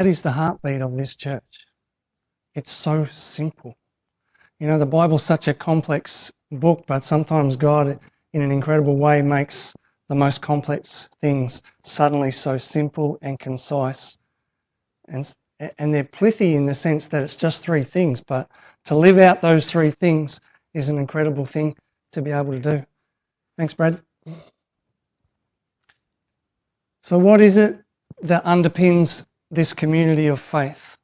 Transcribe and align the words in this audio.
That 0.00 0.06
is 0.06 0.22
the 0.22 0.30
heartbeat 0.30 0.80
of 0.80 0.96
this 0.96 1.14
church. 1.14 1.66
It's 2.54 2.72
so 2.72 3.04
simple. 3.04 3.76
You 4.58 4.66
know, 4.66 4.78
the 4.78 4.86
Bible's 4.86 5.22
such 5.22 5.46
a 5.46 5.52
complex 5.52 6.32
book, 6.50 6.84
but 6.86 7.04
sometimes 7.04 7.54
God, 7.54 8.00
in 8.32 8.40
an 8.40 8.50
incredible 8.50 8.96
way, 8.96 9.20
makes 9.20 9.74
the 10.08 10.14
most 10.14 10.40
complex 10.40 11.10
things 11.20 11.60
suddenly 11.84 12.30
so 12.30 12.56
simple 12.56 13.18
and 13.20 13.38
concise. 13.38 14.16
And, 15.08 15.30
and 15.78 15.92
they're 15.92 16.04
plithy 16.04 16.54
in 16.54 16.64
the 16.64 16.74
sense 16.74 17.08
that 17.08 17.22
it's 17.22 17.36
just 17.36 17.62
three 17.62 17.82
things, 17.82 18.22
but 18.22 18.50
to 18.86 18.94
live 18.94 19.18
out 19.18 19.42
those 19.42 19.70
three 19.70 19.90
things 19.90 20.40
is 20.72 20.88
an 20.88 20.96
incredible 20.96 21.44
thing 21.44 21.76
to 22.12 22.22
be 22.22 22.30
able 22.30 22.52
to 22.52 22.58
do. 22.58 22.82
Thanks, 23.58 23.74
Brad. 23.74 24.00
So, 27.02 27.18
what 27.18 27.42
is 27.42 27.58
it 27.58 27.78
that 28.22 28.42
underpins 28.46 29.26
this 29.50 29.72
community 29.72 30.28
of 30.28 30.40
faith? 30.40 30.96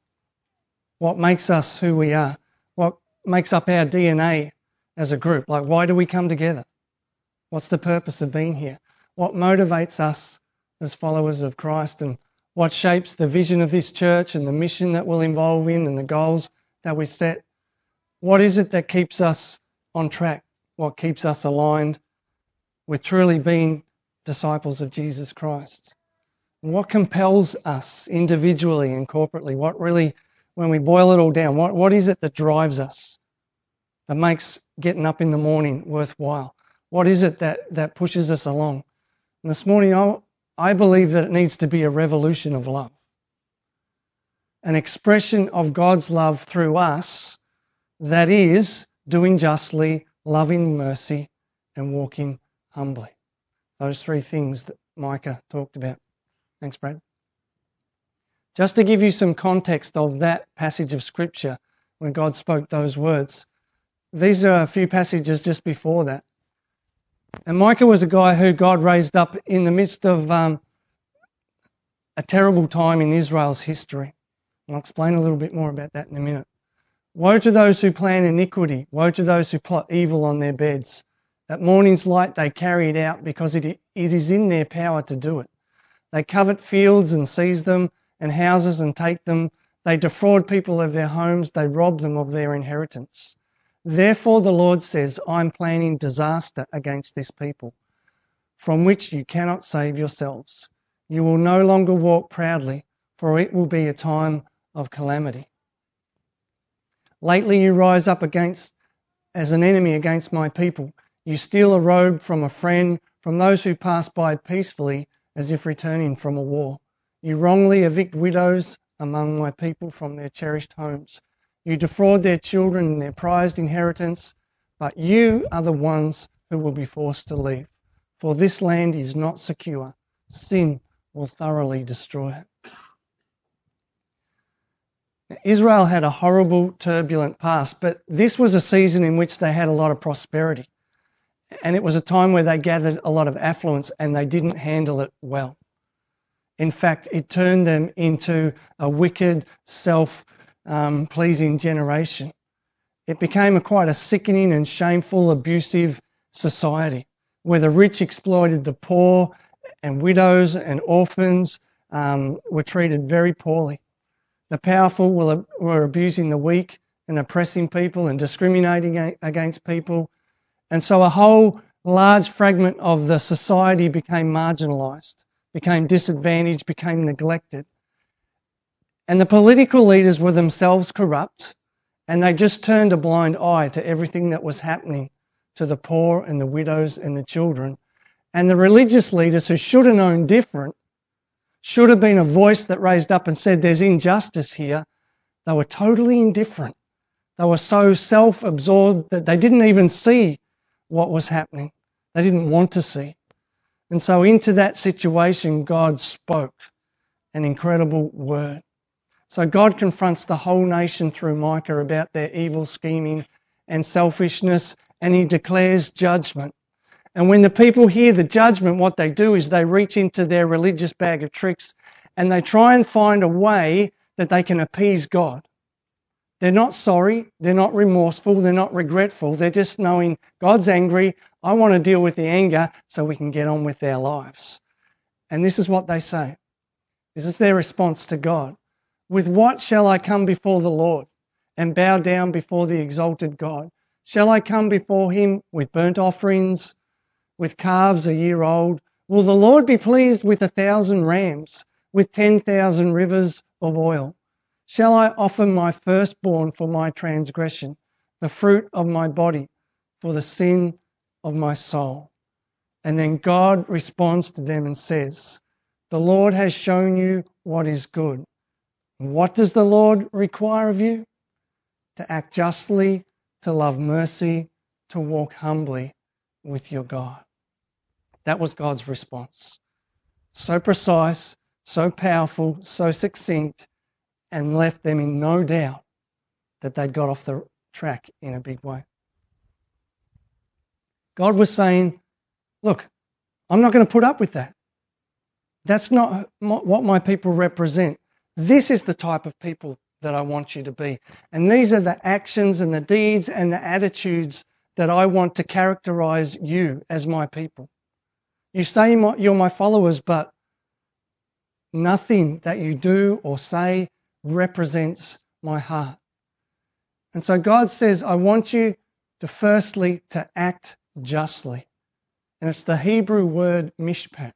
What 0.99 1.19
makes 1.19 1.51
us 1.51 1.77
who 1.77 1.97
we 1.97 2.15
are? 2.15 2.37
What 2.77 2.97
makes 3.25 3.53
up 3.53 3.69
our 3.69 3.85
DNA 3.85 4.53
as 4.97 5.13
a 5.13 5.17
group? 5.17 5.49
Like, 5.49 5.65
why 5.65 5.87
do 5.87 5.95
we 5.95 6.07
come 6.07 6.29
together? 6.29 6.65
What's 7.51 7.69
the 7.69 7.79
purpose 7.79 8.23
of 8.23 8.33
being 8.33 8.55
here? 8.55 8.79
What 9.17 9.35
motivates 9.35 10.01
us 10.01 10.41
as 10.81 10.95
followers 10.95 11.43
of 11.43 11.57
Christ 11.57 12.03
and 12.03 12.19
what 12.55 12.73
shapes 12.73 13.17
the 13.17 13.27
vision 13.27 13.61
of 13.61 13.71
this 13.71 13.93
church 13.93 14.35
and 14.35 14.47
the 14.47 14.53
mission 14.53 14.93
that 14.93 15.07
we'll 15.07 15.21
involve 15.21 15.69
in 15.69 15.87
and 15.87 15.99
the 15.99 16.03
goals 16.03 16.49
that 16.85 16.97
we 16.97 17.05
set? 17.05 17.45
What 18.21 18.41
is 18.41 18.59
it 18.59 18.71
that 18.71 18.89
keeps 18.89 19.21
us 19.21 19.59
on 19.95 20.09
track? 20.09 20.45
What 20.77 20.97
keeps 20.97 21.25
us 21.25 21.45
aligned 21.45 21.99
with 22.87 23.03
truly 23.03 23.39
being 23.39 23.83
disciples 24.25 24.81
of 24.81 24.91
Jesus 24.91 25.33
Christ? 25.33 25.96
What 26.67 26.89
compels 26.89 27.55
us 27.65 28.09
individually 28.09 28.93
and 28.93 29.07
corporately? 29.07 29.55
What 29.55 29.79
really, 29.79 30.17
when 30.57 30.69
we 30.69 30.81
boil 30.81 31.13
it 31.13 31.21
all 31.21 31.31
down, 31.31 31.55
what, 31.55 31.77
what 31.77 31.93
is 31.93 32.09
it 32.09 32.21
that 32.23 32.35
drives 32.35 32.81
us, 32.81 33.21
that 34.09 34.17
makes 34.17 34.61
getting 34.81 35.07
up 35.07 35.21
in 35.21 35.31
the 35.31 35.39
morning 35.39 35.85
worthwhile? 35.87 36.57
What 36.91 37.07
is 37.07 37.23
it 37.23 37.39
that, 37.39 37.61
that 37.71 37.95
pushes 37.95 38.33
us 38.33 38.47
along? 38.47 38.83
And 39.45 39.51
this 39.51 39.65
morning, 39.65 39.95
I, 39.95 40.17
I 40.59 40.73
believe 40.73 41.13
that 41.13 41.23
it 41.23 41.31
needs 41.31 41.57
to 41.59 41.69
be 41.69 41.85
a 41.85 41.91
revolution 41.91 42.53
of 42.53 42.67
love, 42.67 42.91
an 44.65 44.75
expression 44.75 45.49
of 45.51 45.73
God's 45.73 46.11
love 46.11 46.41
through 46.43 46.79
us 46.79 47.39
that 48.01 48.29
is 48.29 48.89
doing 49.07 49.39
justly, 49.39 50.05
loving 50.25 50.77
mercy, 50.77 51.31
and 51.77 51.95
walking 51.95 52.41
humbly. 52.71 53.11
Those 53.79 54.03
three 54.03 54.21
things 54.21 54.65
that 54.65 54.77
Micah 54.97 55.41
talked 55.49 55.77
about. 55.77 55.99
Thanks, 56.61 56.77
Brad. 56.77 57.01
Just 58.55 58.77
to 58.77 58.85
give 58.85 59.03
you 59.03 59.11
some 59.11 59.35
context 59.35 59.97
of 59.97 60.19
that 60.21 60.47
passage 60.57 60.95
of 60.95 61.03
Scripture 61.03 61.59
when 61.99 62.13
God 62.13 62.35
spoke 62.35 62.69
those 62.69 62.97
words, 62.97 63.47
these 64.13 64.45
are 64.45 64.63
a 64.63 64.67
few 64.67 64.89
passages 64.89 65.43
just 65.43 65.63
before 65.65 66.05
that. 66.05 66.25
And 67.45 67.59
Micah 67.59 67.87
was 67.87 68.03
a 68.03 68.07
guy 68.07 68.35
who 68.35 68.53
God 68.53 68.83
raised 68.83 69.17
up 69.17 69.37
in 69.45 69.65
the 69.65 69.71
midst 69.71 70.07
of 70.07 70.31
um, 70.31 70.59
a 72.17 72.23
terrible 72.23 72.67
time 72.67 73.03
in 73.03 73.13
Israel's 73.13 73.61
history. 73.61 74.15
And 74.67 74.75
I'll 74.75 74.81
explain 74.81 75.15
a 75.15 75.21
little 75.21 75.37
bit 75.37 75.53
more 75.53 75.69
about 75.69 75.93
that 75.93 76.09
in 76.09 76.17
a 76.17 76.21
minute. 76.21 76.47
Woe 77.15 77.39
to 77.39 77.51
those 77.51 77.81
who 77.81 77.93
plan 77.93 78.25
iniquity. 78.25 78.87
Woe 78.91 79.11
to 79.11 79.23
those 79.23 79.51
who 79.51 79.59
plot 79.59 79.93
evil 79.93 80.25
on 80.25 80.39
their 80.39 80.55
beds. 80.55 81.05
At 81.49 81.61
morning's 81.61 82.07
light 82.07 82.35
they 82.35 82.49
carry 82.49 82.89
it 82.89 82.97
out 82.97 83.23
because 83.23 83.55
it, 83.55 83.65
it 83.67 83.81
is 83.95 84.31
in 84.31 84.49
their 84.49 84.65
power 84.65 85.03
to 85.03 85.15
do 85.17 85.41
it. 85.41 85.51
They 86.13 86.23
covet 86.23 86.61
fields 86.61 87.13
and 87.13 87.29
seize 87.29 87.65
them, 87.65 87.91
and 88.21 88.33
houses 88.33 88.81
and 88.81 88.95
take 88.95 89.25
them. 89.25 89.51
They 89.85 89.97
defraud 89.97 90.49
people 90.49 90.81
of 90.81 90.93
their 90.93 91.07
homes. 91.07 91.51
They 91.51 91.67
rob 91.67 92.01
them 92.01 92.17
of 92.17 92.31
their 92.31 92.55
inheritance. 92.55 93.37
Therefore, 93.85 94.41
the 94.41 94.53
Lord 94.53 94.83
says, 94.83 95.21
I'm 95.29 95.51
planning 95.51 95.97
disaster 95.97 96.67
against 96.73 97.15
this 97.15 97.31
people, 97.31 97.75
from 98.57 98.85
which 98.85 99.13
you 99.13 99.25
cannot 99.25 99.63
save 99.63 99.99
yourselves. 99.99 100.69
You 101.09 101.23
will 101.23 101.39
no 101.39 101.65
longer 101.65 101.95
walk 101.95 102.31
proudly, 102.31 102.85
for 103.19 103.39
it 103.39 103.53
will 103.53 103.67
be 103.67 103.87
a 103.87 103.95
time 103.95 104.43
of 104.75 104.91
calamity. 104.91 105.49
Lately, 107.21 107.63
you 107.63 107.75
rise 107.75 108.09
up 108.09 108.23
against 108.23 108.75
as 109.35 109.53
an 109.53 109.63
enemy 109.63 109.95
against 109.95 110.33
my 110.33 110.49
people. 110.49 110.93
You 111.25 111.37
steal 111.37 111.75
a 111.75 111.81
robe 111.81 112.21
from 112.21 112.43
a 112.43 112.49
friend, 112.49 112.99
from 113.21 113.39
those 113.39 113.63
who 113.63 113.75
pass 113.77 114.09
by 114.09 114.37
peacefully, 114.37 115.09
as 115.37 115.53
if 115.53 115.67
returning 115.67 116.17
from 116.17 116.37
a 116.37 116.43
war. 116.43 116.79
You 117.23 117.37
wrongly 117.37 117.85
evict 117.85 118.15
widows 118.15 118.77
among 118.99 119.39
my 119.39 119.51
people 119.53 119.91
from 119.91 120.17
their 120.17 120.31
cherished 120.31 120.73
homes. 120.73 121.21
You 121.65 121.77
defraud 121.77 122.23
their 122.23 122.39
children 122.39 122.87
and 122.87 123.03
their 123.03 123.13
prized 123.13 123.59
inheritance, 123.59 124.35
but 124.79 124.97
you 124.97 125.47
are 125.53 125.63
the 125.63 125.73
ones 125.73 126.27
who 126.51 126.59
will 126.59 126.73
be 126.73 126.85
forced 126.85 127.29
to 127.29 127.37
leave. 127.37 127.69
For 128.19 128.35
this 128.35 128.63
land 128.63 128.97
is 128.97 129.15
not 129.15 129.39
secure. 129.39 129.95
Sin 130.29 130.81
will 131.13 131.27
thoroughly 131.27 131.85
destroy 131.85 132.33
it. 132.33 132.47
Israel 135.45 135.85
had 135.87 136.05
a 136.05 136.11
horrible, 136.11 136.73
turbulent 136.73 137.39
past, 137.39 137.81
but 137.81 138.01
this 138.07 138.39
was 138.39 138.55
a 138.55 138.61
season 138.61 139.03
in 139.03 139.17
which 139.17 139.39
they 139.39 139.53
had 139.53 139.69
a 139.69 139.73
lot 139.73 139.91
of 139.91 140.01
prosperity. 140.01 140.67
And 141.63 141.77
it 141.77 141.83
was 141.83 141.97
a 141.97 142.01
time 142.01 142.33
where 142.33 142.43
they 142.43 142.59
gathered 142.59 142.99
a 143.05 143.11
lot 143.11 143.29
of 143.29 143.37
affluence 143.37 143.93
and 143.99 144.15
they 144.15 144.25
didn't 144.25 144.57
handle 144.57 145.01
it 145.01 145.13
well. 145.23 145.57
In 146.59 146.71
fact, 146.71 147.09
it 147.13 147.29
turned 147.29 147.67
them 147.67 147.91
into 147.97 148.53
a 148.79 148.89
wicked, 148.89 149.45
self 149.67 150.25
um, 150.65 151.07
pleasing 151.07 151.59
generation. 151.59 152.33
It 153.07 153.21
became 153.21 153.57
a 153.57 153.61
quite 153.61 153.89
a 153.89 153.95
sickening 153.95 154.53
and 154.53 154.67
shameful, 154.67 155.31
abusive 155.31 156.01
society 156.33 157.07
where 157.47 157.61
the 157.61 157.71
rich 157.71 158.03
exploited 158.03 158.65
the 158.65 158.73
poor 158.73 159.31
and 159.85 160.03
widows 160.03 160.57
and 160.57 160.81
orphans 160.85 161.61
um, 161.91 162.39
were 162.51 162.65
treated 162.65 163.09
very 163.09 163.33
poorly. 163.33 163.81
The 164.51 164.59
powerful 164.59 165.13
were, 165.13 165.45
were 165.61 165.85
abusing 165.85 166.29
the 166.29 166.37
weak 166.39 166.81
and 167.07 167.21
oppressing 167.21 167.69
people 167.69 168.09
and 168.09 168.19
discriminating 168.19 168.99
against 169.23 169.63
people. 169.63 170.11
And 170.71 170.83
so 170.83 171.03
a 171.03 171.09
whole 171.09 171.61
large 171.85 172.29
fragment 172.29 172.79
of 172.81 173.07
the 173.07 173.19
society 173.19 173.89
became 173.89 174.33
marginalised, 174.33 175.15
became 175.55 175.87
disadvantaged, 175.87 176.67
became 176.67 177.05
neglected. 177.05 177.65
And 179.07 179.21
the 179.21 179.27
political 179.27 179.87
leaders 179.87 180.19
were 180.19 180.33
themselves 180.33 180.91
corrupt, 180.91 181.55
and 182.09 182.21
they 182.21 182.33
just 182.33 182.65
turned 182.65 182.93
a 182.93 182.97
blind 182.97 183.37
eye 183.37 183.69
to 183.69 183.87
everything 183.87 184.31
that 184.31 184.43
was 184.43 184.59
happening 184.59 185.11
to 185.55 185.67
the 185.67 185.77
poor 185.77 186.25
and 186.25 186.41
the 186.41 186.47
widows 186.47 186.99
and 186.99 187.17
the 187.17 187.23
children. 187.25 187.79
And 188.35 188.51
the 188.51 188.57
religious 188.57 189.13
leaders 189.13 189.47
who 189.47 189.57
should 189.57 189.87
have 189.87 189.95
known 189.95 190.27
different, 190.27 190.75
should 191.61 191.91
have 191.91 192.01
been 192.01 192.19
a 192.19 192.25
voice 192.25 192.65
that 192.65 192.81
raised 192.81 193.13
up 193.13 193.29
and 193.29 193.39
said, 193.39 193.63
There's 193.63 193.83
injustice 193.83 194.53
here, 194.53 194.85
they 195.47 195.53
were 195.53 195.65
totally 195.65 196.21
indifferent. 196.21 196.77
They 197.39 197.45
were 197.45 197.57
so 197.57 197.95
self 197.95 198.43
absorbed 198.43 199.11
that 199.11 199.27
they 199.27 199.37
didn't 199.37 199.65
even 199.65 199.89
see 199.89 200.41
what 200.89 201.11
was 201.11 201.29
happening. 201.29 201.73
They 202.15 202.23
didn't 202.23 202.51
want 202.51 202.73
to 202.73 202.83
see. 202.83 203.17
And 203.91 204.03
so, 204.03 204.23
into 204.23 204.53
that 204.55 204.77
situation, 204.77 205.65
God 205.65 206.01
spoke 206.01 206.55
an 207.35 207.45
incredible 207.45 208.11
word. 208.13 208.63
So 209.29 209.45
God 209.47 209.79
confronts 209.79 210.25
the 210.25 210.37
whole 210.37 210.65
nation 210.65 211.11
through 211.11 211.37
Micah 211.37 211.81
about 211.81 212.13
their 212.13 212.31
evil 212.31 212.65
scheming 212.65 213.27
and 213.69 213.85
selfishness, 213.85 214.77
and 215.01 215.15
he 215.15 215.25
declares 215.25 215.91
judgment. 215.91 216.55
And 217.15 217.29
when 217.29 217.43
the 217.43 217.51
people 217.51 217.89
hear 217.89 218.13
the 218.13 218.25
judgment, 218.25 218.79
what 218.79 218.97
they 218.97 219.11
do 219.11 219.35
is 219.35 219.49
they 219.51 219.65
reach 219.65 219.97
into 219.97 220.25
their 220.25 220.47
religious 220.47 220.93
bag 220.93 221.23
of 221.23 221.33
tricks 221.33 221.75
and 222.17 222.31
they 222.31 222.41
try 222.41 222.75
and 222.75 222.87
find 222.87 223.23
a 223.23 223.29
way 223.29 223.93
that 224.17 224.29
they 224.29 224.43
can 224.43 224.61
appease 224.61 225.07
God. 225.07 225.47
They're 226.41 226.53
not 226.53 226.75
sorry, 226.75 227.33
they're 227.41 227.55
not 227.55 227.75
remorseful, 227.75 228.43
they're 228.43 228.53
not 228.53 228.75
regretful, 228.75 229.37
they're 229.37 229.51
just 229.51 229.79
knowing 229.79 230.19
God's 230.41 230.69
angry, 230.69 231.15
I 231.43 231.55
want 231.55 231.73
to 231.73 231.79
deal 231.79 232.03
with 232.03 232.17
the 232.17 232.27
anger 232.27 232.71
so 232.89 233.05
we 233.05 233.17
can 233.17 233.31
get 233.31 233.47
on 233.47 233.65
with 233.65 233.83
our 233.83 233.99
lives. 233.99 234.61
And 235.31 235.45
this 235.45 235.59
is 235.59 235.69
what 235.69 235.87
they 235.87 236.01
say. 236.01 236.37
This 237.15 237.25
is 237.25 237.39
their 237.39 237.55
response 237.55 238.07
to 238.07 238.19
God. 238.19 238.57
With 239.09 239.29
what 239.29 239.61
shall 239.61 239.87
I 239.87 239.99
come 239.99 240.27
before 240.27 240.61
the 240.61 240.71
Lord 240.71 241.07
and 241.57 241.75
bow 241.75 241.99
down 241.99 242.33
before 242.33 242.67
the 242.67 242.81
exalted 242.81 243.39
God? 243.39 243.71
Shall 244.05 244.29
I 244.29 244.41
come 244.41 244.69
before 244.69 245.13
him 245.13 245.43
with 245.53 245.73
burnt 245.73 245.99
offerings, 245.99 246.75
with 247.39 247.57
calves 247.57 248.09
a 248.09 248.15
year 248.15 248.43
old? 248.43 248.81
Will 249.09 249.23
the 249.23 249.35
Lord 249.35 249.67
be 249.67 249.79
pleased 249.79 250.25
with 250.25 250.43
a 250.43 250.49
thousand 250.49 251.07
rams, 251.07 251.65
with 251.93 252.11
ten 252.11 252.41
thousand 252.41 252.93
rivers 252.93 253.45
of 253.63 253.79
oil? 253.79 254.16
Shall 254.67 254.95
I 254.95 255.09
offer 255.11 255.47
my 255.47 255.73
firstborn 255.73 256.53
for 256.53 256.69
my 256.69 256.91
transgression, 256.91 257.77
the 258.23 258.29
fruit 258.31 258.69
of 258.73 258.87
my 258.87 259.09
body 259.09 259.49
for 260.01 260.13
the 260.15 260.23
sin 260.23 260.79
of 261.25 261.35
my 261.35 261.55
soul? 261.55 262.11
And 262.85 262.99
then 262.99 263.19
God 263.19 263.69
responds 263.69 264.31
to 264.33 264.43
them 264.43 264.67
and 264.67 264.77
says, 264.79 265.41
The 265.91 266.01
Lord 266.01 266.35
has 266.35 266.55
shown 266.55 266.97
you 266.97 267.25
what 267.45 267.67
is 267.67 267.87
good 267.87 268.25
What 268.99 269.37
does 269.37 269.53
the 269.53 269.65
Lord 269.65 270.09
require 270.15 270.71
of 270.71 270.81
you? 270.81 271.05
To 271.99 272.13
act 272.13 272.35
justly, 272.35 273.05
to 273.43 273.53
love 273.53 273.79
mercy, 273.79 274.49
to 274.91 275.01
walk 275.01 275.35
humbly 275.35 275.93
with 276.45 276.73
your 276.73 276.85
God. 276.85 277.23
That 278.25 278.41
was 278.41 278.55
God's 278.55 278.89
response. 278.89 279.61
So 280.35 280.61
precise, 280.61 281.37
so 281.67 281.91
powerful, 281.91 282.59
so 282.63 282.91
succinct, 282.91 283.67
and 284.37 284.55
left 284.55 284.83
them 284.83 285.01
in 285.01 285.19
no 285.19 285.43
doubt 285.43 285.83
that 286.61 286.75
they'd 286.75 286.93
got 286.93 287.09
off 287.09 287.25
the 287.25 287.43
track 287.73 288.11
in 288.21 288.35
a 288.35 288.41
big 288.41 288.63
way. 288.63 288.85
God 291.17 291.37
was 291.37 291.49
saying, 291.49 291.99
Look, 292.63 292.87
I'm 293.49 293.63
not 293.63 293.73
going 293.73 293.87
to 293.87 293.91
put 293.91 294.05
up 294.05 294.21
with 294.21 294.33
that. 294.33 294.53
That's 295.65 295.91
not 295.91 296.29
what 296.41 296.85
my 296.85 296.99
people 296.99 297.33
represent. 297.33 297.97
This 298.37 298.71
is 298.71 298.83
the 298.83 298.93
type 298.93 299.25
of 299.25 299.39
people 299.39 299.79
that 300.03 300.15
I 300.15 300.21
want 300.21 300.55
you 300.55 300.63
to 300.65 300.73
be. 300.73 300.99
And 301.33 301.51
these 301.51 301.73
are 301.73 301.81
the 301.81 302.07
actions 302.07 302.61
and 302.61 302.75
the 302.75 302.83
deeds 302.83 303.31
and 303.31 303.51
the 303.51 303.65
attitudes 303.65 304.45
that 304.77 304.91
I 304.91 305.07
want 305.07 305.37
to 305.37 305.45
characterize 305.45 306.37
you 306.37 306.83
as 306.91 307.07
my 307.07 307.25
people. 307.25 307.69
You 308.53 308.65
say 308.65 308.91
you're 309.19 309.35
my 309.35 309.49
followers, 309.49 310.03
but 310.03 310.31
nothing 311.73 312.41
that 312.41 312.59
you 312.59 312.75
do 312.75 313.19
or 313.23 313.39
say 313.39 313.89
represents 314.33 315.19
my 315.43 315.59
heart. 315.59 315.99
And 317.15 317.23
so 317.23 317.39
God 317.39 317.71
says, 317.71 318.03
I 318.03 318.15
want 318.15 318.53
you 318.53 318.75
to 319.21 319.29
firstly 319.29 320.03
to 320.11 320.29
act 320.37 320.77
justly. 321.01 321.67
And 322.41 322.51
it's 322.51 322.65
the 322.65 322.77
Hebrew 322.77 323.25
word 323.25 323.73
mishpat. 323.81 324.33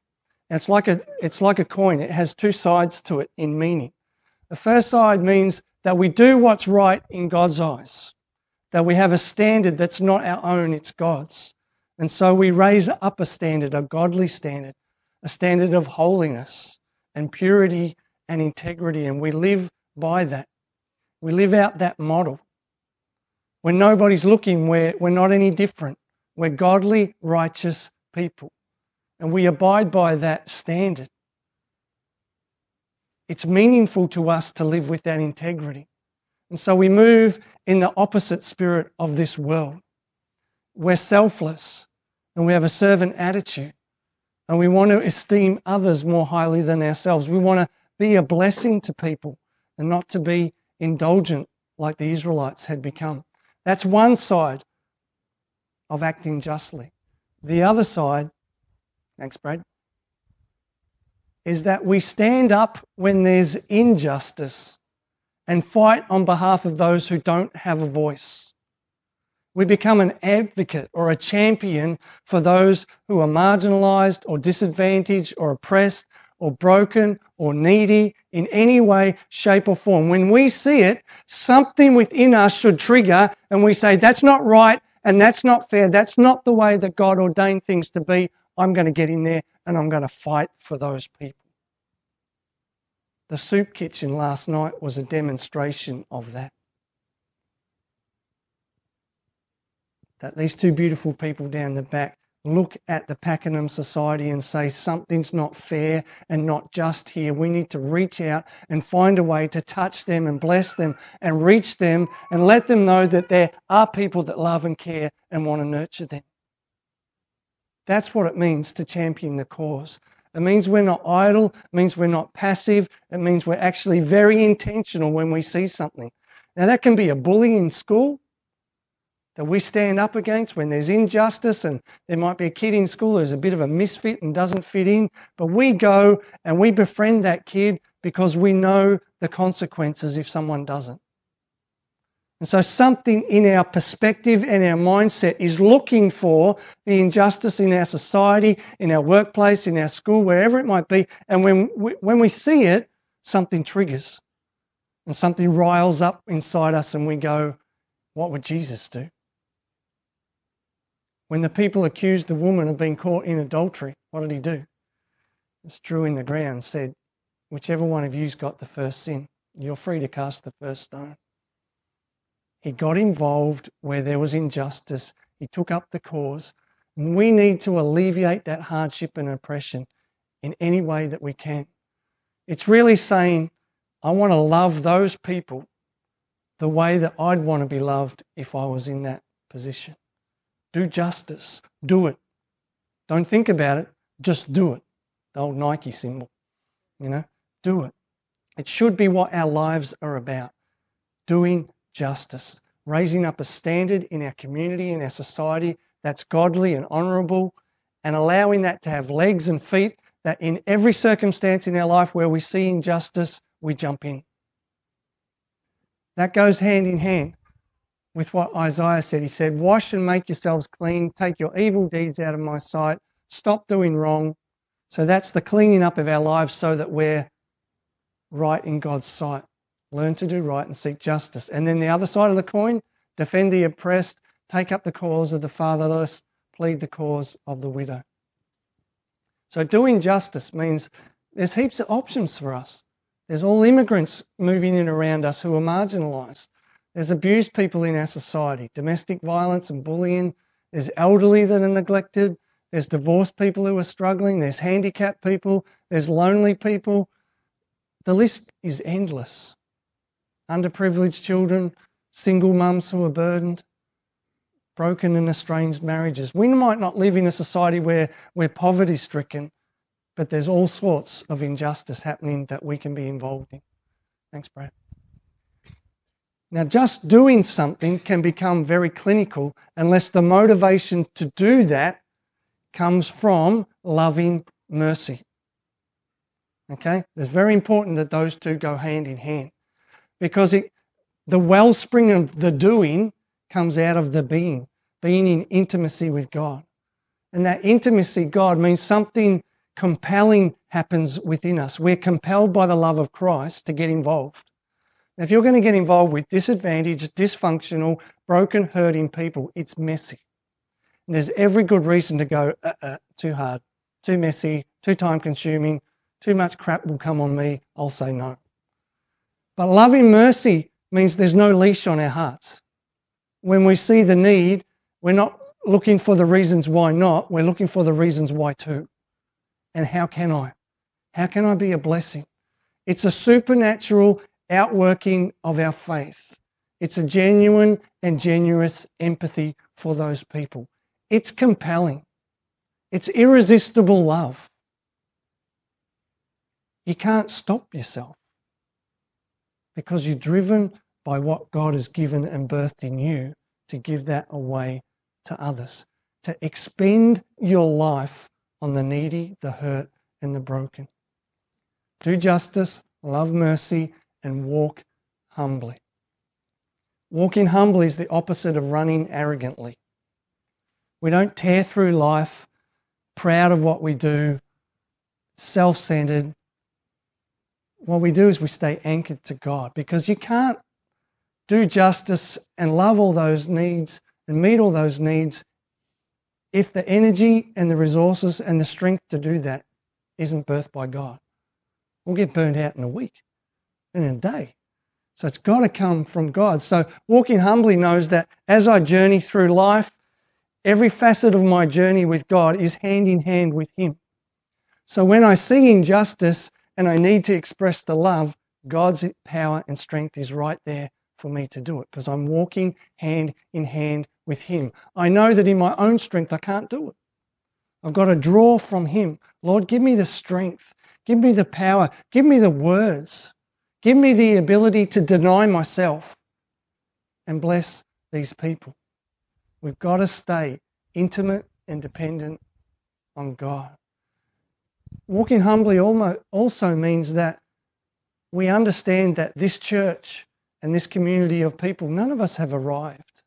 And 0.48 0.56
it's 0.56 0.68
like 0.68 0.88
a 0.88 1.00
it's 1.20 1.42
like 1.42 1.58
a 1.58 1.64
coin. 1.64 2.00
It 2.00 2.10
has 2.10 2.34
two 2.34 2.52
sides 2.52 3.02
to 3.02 3.20
it 3.20 3.30
in 3.36 3.58
meaning. 3.58 3.92
The 4.48 4.56
first 4.56 4.88
side 4.88 5.22
means 5.22 5.62
that 5.84 5.96
we 5.96 6.08
do 6.08 6.38
what's 6.38 6.66
right 6.66 7.02
in 7.10 7.28
God's 7.28 7.60
eyes. 7.60 8.14
That 8.72 8.84
we 8.84 8.94
have 8.94 9.12
a 9.12 9.18
standard 9.18 9.76
that's 9.76 10.00
not 10.00 10.24
our 10.24 10.44
own, 10.44 10.72
it's 10.72 10.92
God's. 10.92 11.54
And 11.98 12.10
so 12.10 12.32
we 12.32 12.50
raise 12.50 12.88
up 12.88 13.20
a 13.20 13.26
standard, 13.26 13.74
a 13.74 13.82
godly 13.82 14.28
standard, 14.28 14.74
a 15.22 15.28
standard 15.28 15.74
of 15.74 15.86
holiness 15.86 16.78
and 17.14 17.30
purity 17.30 17.96
and 18.28 18.40
integrity, 18.40 19.06
and 19.06 19.20
we 19.20 19.32
live 19.32 19.68
by 20.00 20.24
that. 20.24 20.48
We 21.20 21.32
live 21.32 21.54
out 21.54 21.78
that 21.78 21.98
model. 21.98 22.40
When 23.62 23.78
nobody's 23.78 24.24
looking, 24.24 24.68
we're, 24.68 24.94
we're 24.98 25.10
not 25.10 25.32
any 25.32 25.50
different. 25.50 25.98
We're 26.36 26.48
godly, 26.48 27.14
righteous 27.20 27.90
people. 28.14 28.50
And 29.18 29.30
we 29.30 29.46
abide 29.46 29.90
by 29.90 30.16
that 30.16 30.48
standard. 30.48 31.08
It's 33.28 33.46
meaningful 33.46 34.08
to 34.08 34.30
us 34.30 34.52
to 34.52 34.64
live 34.64 34.88
with 34.88 35.02
that 35.02 35.20
integrity. 35.20 35.86
And 36.48 36.58
so 36.58 36.74
we 36.74 36.88
move 36.88 37.38
in 37.66 37.80
the 37.80 37.92
opposite 37.96 38.42
spirit 38.42 38.90
of 38.98 39.16
this 39.16 39.38
world. 39.38 39.78
We're 40.74 40.96
selfless 40.96 41.86
and 42.34 42.46
we 42.46 42.52
have 42.54 42.64
a 42.64 42.68
servant 42.68 43.16
attitude. 43.16 43.74
And 44.48 44.58
we 44.58 44.66
want 44.66 44.90
to 44.90 44.98
esteem 44.98 45.60
others 45.66 46.04
more 46.04 46.26
highly 46.26 46.62
than 46.62 46.82
ourselves. 46.82 47.28
We 47.28 47.38
want 47.38 47.60
to 47.60 47.68
be 47.98 48.16
a 48.16 48.22
blessing 48.22 48.80
to 48.80 48.94
people 48.94 49.38
and 49.80 49.88
not 49.88 50.06
to 50.10 50.20
be 50.20 50.52
indulgent 50.78 51.48
like 51.78 51.96
the 51.96 52.12
Israelites 52.12 52.66
had 52.66 52.82
become. 52.82 53.24
That's 53.64 53.82
one 53.82 54.14
side 54.14 54.62
of 55.88 56.02
acting 56.02 56.42
justly. 56.42 56.92
The 57.42 57.62
other 57.62 57.82
side, 57.82 58.30
thanks, 59.18 59.38
Brad, 59.38 59.62
is 61.46 61.62
that 61.62 61.82
we 61.82 61.98
stand 61.98 62.52
up 62.52 62.86
when 62.96 63.24
there's 63.24 63.56
injustice 63.56 64.78
and 65.46 65.64
fight 65.64 66.04
on 66.10 66.26
behalf 66.26 66.66
of 66.66 66.76
those 66.76 67.08
who 67.08 67.16
don't 67.16 67.56
have 67.56 67.80
a 67.80 67.88
voice. 67.88 68.52
We 69.54 69.64
become 69.64 70.02
an 70.02 70.12
advocate 70.22 70.90
or 70.92 71.10
a 71.10 71.16
champion 71.16 71.98
for 72.26 72.42
those 72.42 72.86
who 73.08 73.20
are 73.20 73.26
marginalized 73.26 74.24
or 74.26 74.36
disadvantaged 74.36 75.32
or 75.38 75.52
oppressed 75.52 76.06
or 76.40 76.50
broken 76.50 77.18
or 77.38 77.54
needy 77.54 78.14
in 78.32 78.46
any 78.48 78.80
way, 78.80 79.16
shape, 79.28 79.68
or 79.68 79.76
form. 79.76 80.08
When 80.08 80.30
we 80.30 80.48
see 80.48 80.80
it, 80.80 81.04
something 81.26 81.94
within 81.94 82.34
us 82.34 82.58
should 82.58 82.78
trigger 82.78 83.30
and 83.50 83.62
we 83.62 83.72
say, 83.72 83.96
that's 83.96 84.22
not 84.22 84.44
right 84.44 84.80
and 85.04 85.20
that's 85.20 85.44
not 85.44 85.70
fair. 85.70 85.88
That's 85.88 86.18
not 86.18 86.44
the 86.44 86.52
way 86.52 86.76
that 86.78 86.96
God 86.96 87.20
ordained 87.20 87.64
things 87.64 87.90
to 87.92 88.00
be. 88.00 88.30
I'm 88.58 88.72
going 88.72 88.86
to 88.86 88.92
get 88.92 89.08
in 89.08 89.22
there 89.22 89.42
and 89.66 89.78
I'm 89.78 89.88
going 89.88 90.02
to 90.02 90.08
fight 90.08 90.50
for 90.56 90.76
those 90.76 91.06
people. 91.06 91.36
The 93.28 93.38
soup 93.38 93.72
kitchen 93.72 94.16
last 94.16 94.48
night 94.48 94.82
was 94.82 94.98
a 94.98 95.04
demonstration 95.04 96.04
of 96.10 96.32
that. 96.32 96.52
That 100.18 100.36
these 100.36 100.54
two 100.54 100.72
beautiful 100.72 101.14
people 101.14 101.48
down 101.48 101.74
the 101.74 101.82
back 101.82 102.18
look 102.44 102.76
at 102.88 103.06
the 103.06 103.14
Pakenham 103.14 103.68
Society 103.68 104.30
and 104.30 104.42
say 104.42 104.68
something's 104.68 105.34
not 105.34 105.54
fair 105.54 106.02
and 106.28 106.46
not 106.46 106.72
just 106.72 107.08
here. 107.08 107.34
We 107.34 107.50
need 107.50 107.70
to 107.70 107.78
reach 107.78 108.20
out 108.20 108.44
and 108.70 108.84
find 108.84 109.18
a 109.18 109.22
way 109.22 109.46
to 109.48 109.60
touch 109.60 110.06
them 110.06 110.26
and 110.26 110.40
bless 110.40 110.74
them 110.74 110.96
and 111.20 111.42
reach 111.42 111.76
them 111.76 112.08
and 112.30 112.46
let 112.46 112.66
them 112.66 112.84
know 112.86 113.06
that 113.06 113.28
there 113.28 113.50
are 113.68 113.86
people 113.86 114.22
that 114.24 114.38
love 114.38 114.64
and 114.64 114.78
care 114.78 115.10
and 115.30 115.44
want 115.44 115.60
to 115.60 115.66
nurture 115.66 116.06
them. 116.06 116.22
That's 117.86 118.14
what 118.14 118.26
it 118.26 118.36
means 118.36 118.72
to 118.74 118.84
champion 118.84 119.36
the 119.36 119.44
cause. 119.44 120.00
It 120.34 120.40
means 120.40 120.68
we're 120.68 120.82
not 120.82 121.02
idle, 121.04 121.46
it 121.46 121.76
means 121.76 121.96
we're 121.96 122.06
not 122.06 122.32
passive, 122.34 122.88
it 123.10 123.18
means 123.18 123.46
we're 123.46 123.54
actually 123.54 124.00
very 124.00 124.44
intentional 124.44 125.10
when 125.10 125.30
we 125.32 125.42
see 125.42 125.66
something. 125.66 126.10
Now, 126.56 126.66
that 126.66 126.82
can 126.82 126.94
be 126.94 127.08
a 127.08 127.16
bully 127.16 127.56
in 127.56 127.68
school, 127.68 128.20
that 129.40 129.46
we 129.46 129.58
stand 129.58 129.98
up 129.98 130.16
against 130.16 130.54
when 130.54 130.68
there's 130.68 130.90
injustice 130.90 131.64
and 131.64 131.80
there 132.08 132.18
might 132.18 132.36
be 132.36 132.44
a 132.44 132.50
kid 132.50 132.74
in 132.74 132.86
school 132.86 133.16
who's 133.16 133.32
a 133.32 133.38
bit 133.38 133.54
of 133.54 133.62
a 133.62 133.66
misfit 133.66 134.20
and 134.20 134.34
doesn't 134.34 134.62
fit 134.62 134.86
in, 134.86 135.08
but 135.38 135.46
we 135.46 135.72
go 135.72 136.20
and 136.44 136.60
we 136.60 136.70
befriend 136.70 137.24
that 137.24 137.46
kid 137.46 137.80
because 138.02 138.36
we 138.36 138.52
know 138.52 138.98
the 139.22 139.28
consequences 139.28 140.18
if 140.18 140.28
someone 140.28 140.66
doesn't. 140.66 141.00
And 142.40 142.48
so 142.50 142.60
something 142.60 143.22
in 143.30 143.46
our 143.46 143.64
perspective 143.64 144.44
and 144.44 144.62
our 144.62 144.76
mindset 144.76 145.36
is 145.38 145.58
looking 145.58 146.10
for 146.10 146.58
the 146.84 147.00
injustice 147.00 147.60
in 147.60 147.72
our 147.72 147.86
society, 147.86 148.58
in 148.78 148.90
our 148.90 149.00
workplace, 149.00 149.66
in 149.66 149.78
our 149.78 149.88
school, 149.88 150.22
wherever 150.22 150.58
it 150.58 150.66
might 150.66 150.86
be. 150.86 151.06
And 151.28 151.42
when 151.42 151.70
we, 151.74 151.92
when 152.02 152.18
we 152.18 152.28
see 152.28 152.64
it, 152.64 152.90
something 153.22 153.64
triggers 153.64 154.20
and 155.06 155.16
something 155.16 155.54
riles 155.54 156.02
up 156.02 156.20
inside 156.28 156.74
us 156.74 156.94
and 156.94 157.06
we 157.06 157.16
go, 157.16 157.56
what 158.12 158.32
would 158.32 158.42
Jesus 158.42 158.86
do? 158.90 159.08
When 161.30 161.42
the 161.42 161.48
people 161.48 161.84
accused 161.84 162.26
the 162.26 162.34
woman 162.34 162.66
of 162.66 162.76
being 162.76 162.96
caught 162.96 163.24
in 163.24 163.38
adultery, 163.38 163.94
what 164.10 164.22
did 164.22 164.32
he 164.32 164.40
do? 164.40 164.66
He 165.62 165.70
drew 165.84 166.04
in 166.04 166.16
the 166.16 166.24
ground, 166.24 166.64
said, 166.64 166.92
Whichever 167.50 167.84
one 167.84 168.02
of 168.02 168.16
you's 168.16 168.34
got 168.34 168.58
the 168.58 168.66
first 168.66 169.04
sin, 169.04 169.28
you're 169.54 169.76
free 169.76 170.00
to 170.00 170.08
cast 170.08 170.42
the 170.42 170.52
first 170.60 170.82
stone. 170.82 171.16
He 172.62 172.72
got 172.72 172.98
involved 172.98 173.70
where 173.80 174.02
there 174.02 174.18
was 174.18 174.34
injustice. 174.34 175.14
He 175.38 175.46
took 175.46 175.70
up 175.70 175.88
the 175.92 176.00
cause. 176.00 176.52
And 176.96 177.14
We 177.14 177.30
need 177.30 177.60
to 177.60 177.78
alleviate 177.78 178.44
that 178.46 178.62
hardship 178.62 179.16
and 179.16 179.28
oppression 179.28 179.86
in 180.42 180.56
any 180.58 180.80
way 180.80 181.06
that 181.06 181.22
we 181.22 181.32
can. 181.32 181.64
It's 182.48 182.66
really 182.66 182.96
saying, 182.96 183.52
I 184.02 184.10
want 184.10 184.32
to 184.32 184.36
love 184.36 184.82
those 184.82 185.16
people 185.16 185.64
the 186.58 186.68
way 186.68 186.98
that 186.98 187.14
I'd 187.20 187.38
want 187.38 187.60
to 187.60 187.66
be 187.66 187.78
loved 187.78 188.24
if 188.34 188.56
I 188.56 188.64
was 188.64 188.88
in 188.88 189.04
that 189.04 189.22
position. 189.48 189.94
Do 190.72 190.86
justice. 190.86 191.60
Do 191.84 192.06
it. 192.06 192.16
Don't 193.08 193.26
think 193.26 193.48
about 193.48 193.78
it. 193.78 193.88
Just 194.20 194.52
do 194.52 194.74
it. 194.74 194.82
The 195.34 195.40
old 195.40 195.56
Nike 195.56 195.90
symbol. 195.90 196.30
You 197.00 197.08
know, 197.08 197.24
do 197.62 197.84
it. 197.84 197.92
It 198.56 198.68
should 198.68 198.96
be 198.96 199.08
what 199.08 199.32
our 199.32 199.50
lives 199.50 199.94
are 200.02 200.16
about 200.16 200.50
doing 201.26 201.68
justice, 201.94 202.60
raising 202.86 203.24
up 203.24 203.40
a 203.40 203.44
standard 203.44 204.04
in 204.04 204.22
our 204.22 204.34
community, 204.34 204.92
in 204.92 205.02
our 205.02 205.10
society 205.10 205.78
that's 206.02 206.24
godly 206.24 206.74
and 206.74 206.86
honourable, 206.86 207.54
and 208.04 208.16
allowing 208.16 208.62
that 208.62 208.82
to 208.82 208.90
have 208.90 209.10
legs 209.10 209.48
and 209.48 209.62
feet 209.62 209.98
that 210.24 210.40
in 210.42 210.62
every 210.66 210.92
circumstance 210.92 211.66
in 211.66 211.76
our 211.76 211.86
life 211.86 212.14
where 212.14 212.28
we 212.28 212.40
see 212.40 212.68
injustice, 212.68 213.40
we 213.60 213.74
jump 213.74 214.04
in. 214.04 214.22
That 216.16 216.34
goes 216.34 216.58
hand 216.58 216.86
in 216.86 216.98
hand 216.98 217.34
with 218.14 218.32
what 218.34 218.54
Isaiah 218.56 219.02
said. 219.02 219.22
He 219.22 219.28
said, 219.28 219.58
Wash 219.58 219.92
and 219.92 220.04
make 220.04 220.28
yourselves 220.28 220.66
clean, 220.66 221.10
take 221.16 221.38
your 221.38 221.56
evil 221.56 221.88
deeds 221.88 222.18
out 222.18 222.34
of 222.34 222.40
my 222.40 222.58
sight, 222.58 222.98
stop 223.28 223.66
doing 223.66 223.96
wrong. 223.96 224.34
So 224.88 225.06
that's 225.06 225.32
the 225.32 225.40
cleaning 225.40 225.82
up 225.82 225.98
of 225.98 226.08
our 226.08 226.20
lives 226.20 226.52
so 226.52 226.74
that 226.74 226.90
we're 226.90 227.28
right 228.30 228.64
in 228.64 228.80
God's 228.80 229.06
sight. 229.06 229.44
Learn 229.92 230.14
to 230.16 230.26
do 230.26 230.42
right 230.42 230.66
and 230.66 230.76
seek 230.76 230.98
justice. 230.98 231.48
And 231.48 231.66
then 231.66 231.80
the 231.80 231.88
other 231.88 232.06
side 232.06 232.30
of 232.30 232.36
the 232.36 232.42
coin, 232.42 232.80
defend 233.16 233.52
the 233.52 233.64
oppressed, 233.64 234.20
take 234.48 234.72
up 234.72 234.82
the 234.82 234.92
cause 234.92 235.32
of 235.32 235.40
the 235.40 235.48
fatherless, 235.48 236.22
plead 236.56 236.80
the 236.80 236.88
cause 236.88 237.36
of 237.46 237.60
the 237.60 237.68
widow. 237.68 238.02
So 239.48 239.64
doing 239.64 240.00
justice 240.00 240.54
means 240.54 240.90
there's 241.34 241.54
heaps 241.54 241.80
of 241.80 241.90
options 241.90 242.38
for 242.38 242.52
us. 242.52 242.84
There's 243.28 243.44
all 243.44 243.62
immigrants 243.62 244.24
moving 244.38 244.74
in 244.74 244.88
around 244.88 245.24
us 245.24 245.40
who 245.40 245.54
are 245.54 245.60
marginalised. 245.60 246.48
There's 246.94 247.10
abused 247.10 247.54
people 247.54 247.84
in 247.84 247.94
our 247.96 248.06
society, 248.06 248.70
domestic 248.74 249.20
violence 249.22 249.70
and 249.70 249.84
bullying. 249.84 250.34
There's 250.72 250.90
elderly 250.96 251.44
that 251.44 251.62
are 251.62 251.68
neglected. 251.68 252.36
There's 252.72 252.86
divorced 252.86 253.36
people 253.36 253.66
who 253.66 253.78
are 253.78 253.84
struggling. 253.84 254.40
There's 254.40 254.58
handicapped 254.58 255.22
people. 255.22 255.64
There's 255.90 256.08
lonely 256.08 256.54
people. 256.54 257.08
The 258.04 258.14
list 258.14 258.50
is 258.62 258.82
endless. 258.84 259.54
Underprivileged 260.50 261.22
children, 261.22 261.72
single 262.10 262.54
mums 262.54 262.90
who 262.90 263.04
are 263.04 263.10
burdened, 263.10 263.62
broken 264.76 265.14
and 265.14 265.28
estranged 265.28 265.82
marriages. 265.82 266.34
We 266.34 266.48
might 266.48 266.80
not 266.80 266.96
live 266.96 267.16
in 267.16 267.26
a 267.26 267.32
society 267.32 267.78
where 267.78 268.08
we're 268.34 268.48
poverty 268.48 268.96
stricken, 268.96 269.50
but 270.16 270.30
there's 270.30 270.48
all 270.48 270.66
sorts 270.66 271.22
of 271.28 271.42
injustice 271.42 272.02
happening 272.02 272.46
that 272.46 272.64
we 272.64 272.78
can 272.78 272.94
be 272.94 273.06
involved 273.06 273.52
in. 273.52 273.60
Thanks, 274.32 274.48
Brad. 274.48 274.72
Now, 276.52 276.64
just 276.64 277.06
doing 277.06 277.44
something 277.44 278.00
can 278.00 278.22
become 278.22 278.64
very 278.64 278.90
clinical 278.90 279.56
unless 279.76 280.10
the 280.10 280.22
motivation 280.22 281.06
to 281.14 281.26
do 281.36 281.64
that 281.64 282.00
comes 282.72 283.08
from 283.08 283.66
loving 283.84 284.44
mercy. 284.68 285.22
Okay? 286.72 287.04
It's 287.16 287.30
very 287.30 287.54
important 287.54 287.96
that 287.96 288.10
those 288.10 288.34
two 288.36 288.56
go 288.56 288.76
hand 288.76 289.06
in 289.06 289.16
hand 289.16 289.52
because 290.18 290.52
it, 290.52 290.72
the 291.28 291.38
wellspring 291.38 292.10
of 292.10 292.38
the 292.38 292.50
doing 292.50 293.12
comes 293.50 293.78
out 293.78 293.96
of 293.96 294.12
the 294.12 294.22
being, 294.22 294.66
being 295.02 295.28
in 295.28 295.44
intimacy 295.44 296.10
with 296.10 296.30
God. 296.30 296.64
And 297.32 297.46
that 297.46 297.64
intimacy, 297.64 298.24
God, 298.24 298.58
means 298.58 298.80
something 298.80 299.42
compelling 299.76 300.54
happens 300.68 301.20
within 301.20 301.60
us. 301.60 301.78
We're 301.78 301.96
compelled 301.96 302.52
by 302.52 302.66
the 302.66 302.74
love 302.74 302.98
of 302.98 303.12
Christ 303.12 303.66
to 303.66 303.72
get 303.72 303.88
involved. 303.88 304.49
Now, 305.20 305.24
if 305.24 305.30
you're 305.30 305.42
going 305.42 305.52
to 305.52 305.60
get 305.60 305.74
involved 305.74 306.14
with 306.14 306.26
disadvantaged, 306.30 307.14
dysfunctional, 307.14 308.00
broken, 308.26 308.62
hurting 308.62 309.10
people, 309.10 309.52
it's 309.54 309.76
messy. 309.76 310.18
And 311.06 311.14
there's 311.14 311.28
every 311.36 311.62
good 311.62 311.84
reason 311.84 312.16
to 312.16 312.24
go, 312.24 312.54
uh, 312.62 312.72
uh, 312.80 312.96
too 313.18 313.34
hard, 313.34 313.60
too 314.02 314.16
messy, 314.16 314.64
too 314.82 314.94
time 314.94 315.20
consuming, 315.20 315.82
too 316.22 316.34
much 316.34 316.56
crap 316.56 316.86
will 316.86 316.96
come 316.96 317.20
on 317.20 317.36
me, 317.36 317.60
I'll 317.76 317.90
say 317.90 318.12
no. 318.12 318.38
But 319.58 319.66
loving 319.66 320.10
mercy 320.10 320.70
means 320.90 321.18
there's 321.18 321.34
no 321.34 321.54
leash 321.54 321.86
on 321.86 322.00
our 322.00 322.08
hearts. 322.08 322.62
When 323.42 323.66
we 323.66 323.76
see 323.76 324.02
the 324.02 324.16
need, 324.16 324.64
we're 325.02 325.12
not 325.12 325.38
looking 325.66 325.98
for 325.98 326.16
the 326.16 326.24
reasons 326.24 326.66
why 326.66 326.92
not, 326.92 327.30
we're 327.30 327.44
looking 327.44 327.66
for 327.66 327.84
the 327.84 327.92
reasons 327.92 328.32
why 328.32 328.54
too. 328.54 328.88
And 329.74 329.84
how 329.84 330.06
can 330.06 330.32
I? 330.32 330.54
How 331.12 331.26
can 331.26 331.44
I 331.44 331.56
be 331.56 331.72
a 331.72 331.78
blessing? 331.78 332.24
It's 332.86 333.04
a 333.04 333.10
supernatural 333.10 334.22
outworking 334.50 335.32
of 335.44 335.58
our 335.58 335.72
faith. 335.72 336.34
It's 336.80 336.98
a 336.98 337.04
genuine 337.04 337.78
and 338.02 338.20
generous 338.20 338.86
empathy 339.00 339.54
for 339.76 339.94
those 339.94 340.24
people. 340.24 340.66
It's 341.10 341.30
compelling. 341.30 342.02
It's 342.92 343.08
irresistible 343.08 344.04
love. 344.04 344.48
You 346.86 346.94
can't 346.94 347.30
stop 347.30 347.74
yourself 347.74 348.16
because 349.76 350.06
you're 350.06 350.16
driven 350.16 350.72
by 351.04 351.18
what 351.18 351.50
God 351.50 351.74
has 351.74 351.88
given 351.88 352.24
and 352.24 352.48
birthed 352.48 352.82
in 352.84 352.98
you 352.98 353.32
to 353.68 353.78
give 353.78 354.06
that 354.06 354.26
away 354.30 354.80
to 355.26 355.40
others, 355.40 355.84
to 356.24 356.36
expend 356.44 357.22
your 357.38 357.70
life 357.70 358.28
on 358.62 358.74
the 358.74 358.82
needy, 358.82 359.34
the 359.40 359.50
hurt, 359.50 359.88
and 360.22 360.34
the 360.34 360.40
broken. 360.40 360.88
Do 362.00 362.16
justice, 362.16 362.82
love 363.02 363.32
mercy, 363.32 363.94
and 364.22 364.44
walk 364.44 364.82
humbly. 365.28 365.76
Walking 367.10 367.46
humbly 367.46 367.86
is 367.86 367.96
the 367.96 368.10
opposite 368.10 368.56
of 368.56 368.70
running 368.70 369.10
arrogantly. 369.10 369.74
We 371.00 371.10
don't 371.10 371.34
tear 371.34 371.62
through 371.62 371.92
life 371.92 372.46
proud 373.16 373.52
of 373.52 373.62
what 373.62 373.82
we 373.82 373.94
do, 373.94 374.38
self 375.36 375.76
centered. 375.76 376.34
What 377.78 378.00
we 378.00 378.12
do 378.12 378.28
is 378.28 378.40
we 378.40 378.48
stay 378.48 378.80
anchored 378.84 379.22
to 379.24 379.34
God 379.34 379.72
because 379.74 380.08
you 380.08 380.16
can't 380.16 380.58
do 381.48 381.64
justice 381.64 382.38
and 382.58 382.76
love 382.76 383.00
all 383.00 383.12
those 383.12 383.48
needs 383.48 384.00
and 384.28 384.40
meet 384.40 384.60
all 384.60 384.70
those 384.70 385.00
needs 385.00 385.42
if 386.52 386.72
the 386.72 386.86
energy 386.88 387.52
and 387.56 387.70
the 387.70 387.76
resources 387.76 388.40
and 388.40 388.60
the 388.60 388.64
strength 388.64 389.02
to 389.08 389.18
do 389.18 389.38
that 389.40 389.64
isn't 390.18 390.46
birthed 390.46 390.72
by 390.72 390.86
God. 390.86 391.18
We'll 392.04 392.16
get 392.16 392.34
burned 392.34 392.56
out 392.56 392.76
in 392.76 392.82
a 392.82 392.88
week, 392.88 393.22
in 393.94 394.04
a 394.04 394.14
day. 394.14 394.54
So 395.14 395.26
it's 395.26 395.38
got 395.38 395.60
to 395.60 395.68
come 395.68 396.04
from 396.04 396.32
God. 396.32 396.62
So 396.62 396.86
walking 397.08 397.38
humbly 397.38 397.76
knows 397.76 398.08
that 398.08 398.28
as 398.48 398.66
I 398.68 398.80
journey 398.80 399.20
through 399.20 399.48
life, 399.48 399.90
every 400.64 400.88
facet 400.88 401.34
of 401.34 401.42
my 401.42 401.66
journey 401.66 402.04
with 402.06 402.26
God 402.28 402.60
is 402.60 402.74
hand 402.76 403.08
in 403.08 403.20
hand 403.20 403.52
with 403.52 403.68
Him. 403.76 403.98
So 404.86 405.04
when 405.04 405.24
I 405.24 405.34
see 405.34 405.70
injustice 405.70 406.50
and 406.76 406.88
I 406.88 406.96
need 406.96 407.24
to 407.26 407.34
express 407.34 407.82
the 407.82 407.94
love, 407.94 408.36
God's 408.66 409.04
power 409.24 409.62
and 409.68 409.78
strength 409.78 410.16
is 410.18 410.32
right 410.32 410.58
there 410.64 410.90
for 411.18 411.28
me 411.28 411.46
to 411.48 411.60
do 411.60 411.80
it 411.82 411.88
because 411.90 412.08
I'm 412.08 412.26
walking 412.26 412.74
hand 412.96 413.34
in 413.52 413.64
hand 413.64 414.08
with 414.26 414.40
Him. 414.40 414.72
I 414.96 415.08
know 415.08 415.34
that 415.34 415.48
in 415.48 415.58
my 415.58 415.74
own 415.76 415.98
strength 415.98 416.32
I 416.32 416.38
can't 416.38 416.70
do 416.70 416.88
it. 416.88 416.96
I've 417.82 417.92
got 417.92 418.06
to 418.06 418.16
draw 418.16 418.58
from 418.58 418.86
Him. 418.86 419.18
Lord, 419.42 419.68
give 419.68 419.82
me 419.82 419.96
the 419.96 420.06
strength, 420.06 420.74
give 421.06 421.18
me 421.18 421.32
the 421.32 421.44
power, 421.44 421.90
give 422.10 422.24
me 422.24 422.38
the 422.38 422.50
words, 422.50 423.32
give 423.82 423.96
me 423.96 424.12
the 424.14 424.36
ability 424.36 424.86
to 424.86 425.00
deny 425.00 425.46
myself 425.46 426.14
and 427.26 427.40
bless 427.40 427.82
these 428.12 428.32
people. 428.32 428.74
We've 429.62 429.78
got 429.78 429.98
to 429.98 430.06
stay 430.06 430.58
intimate 430.94 431.46
and 431.68 431.82
dependent 431.82 432.40
on 433.16 433.34
God. 433.34 433.70
Walking 435.06 435.40
humbly 435.40 435.78
also 435.78 436.74
means 436.74 437.14
that 437.14 437.38
we 438.32 438.48
understand 438.48 439.16
that 439.16 439.32
this 439.36 439.58
church 439.58 440.26
and 440.62 440.74
this 440.74 440.86
community 440.86 441.42
of 441.42 441.58
people, 441.58 441.88
none 441.88 442.12
of 442.12 442.20
us 442.20 442.36
have 442.36 442.54
arrived. 442.54 443.22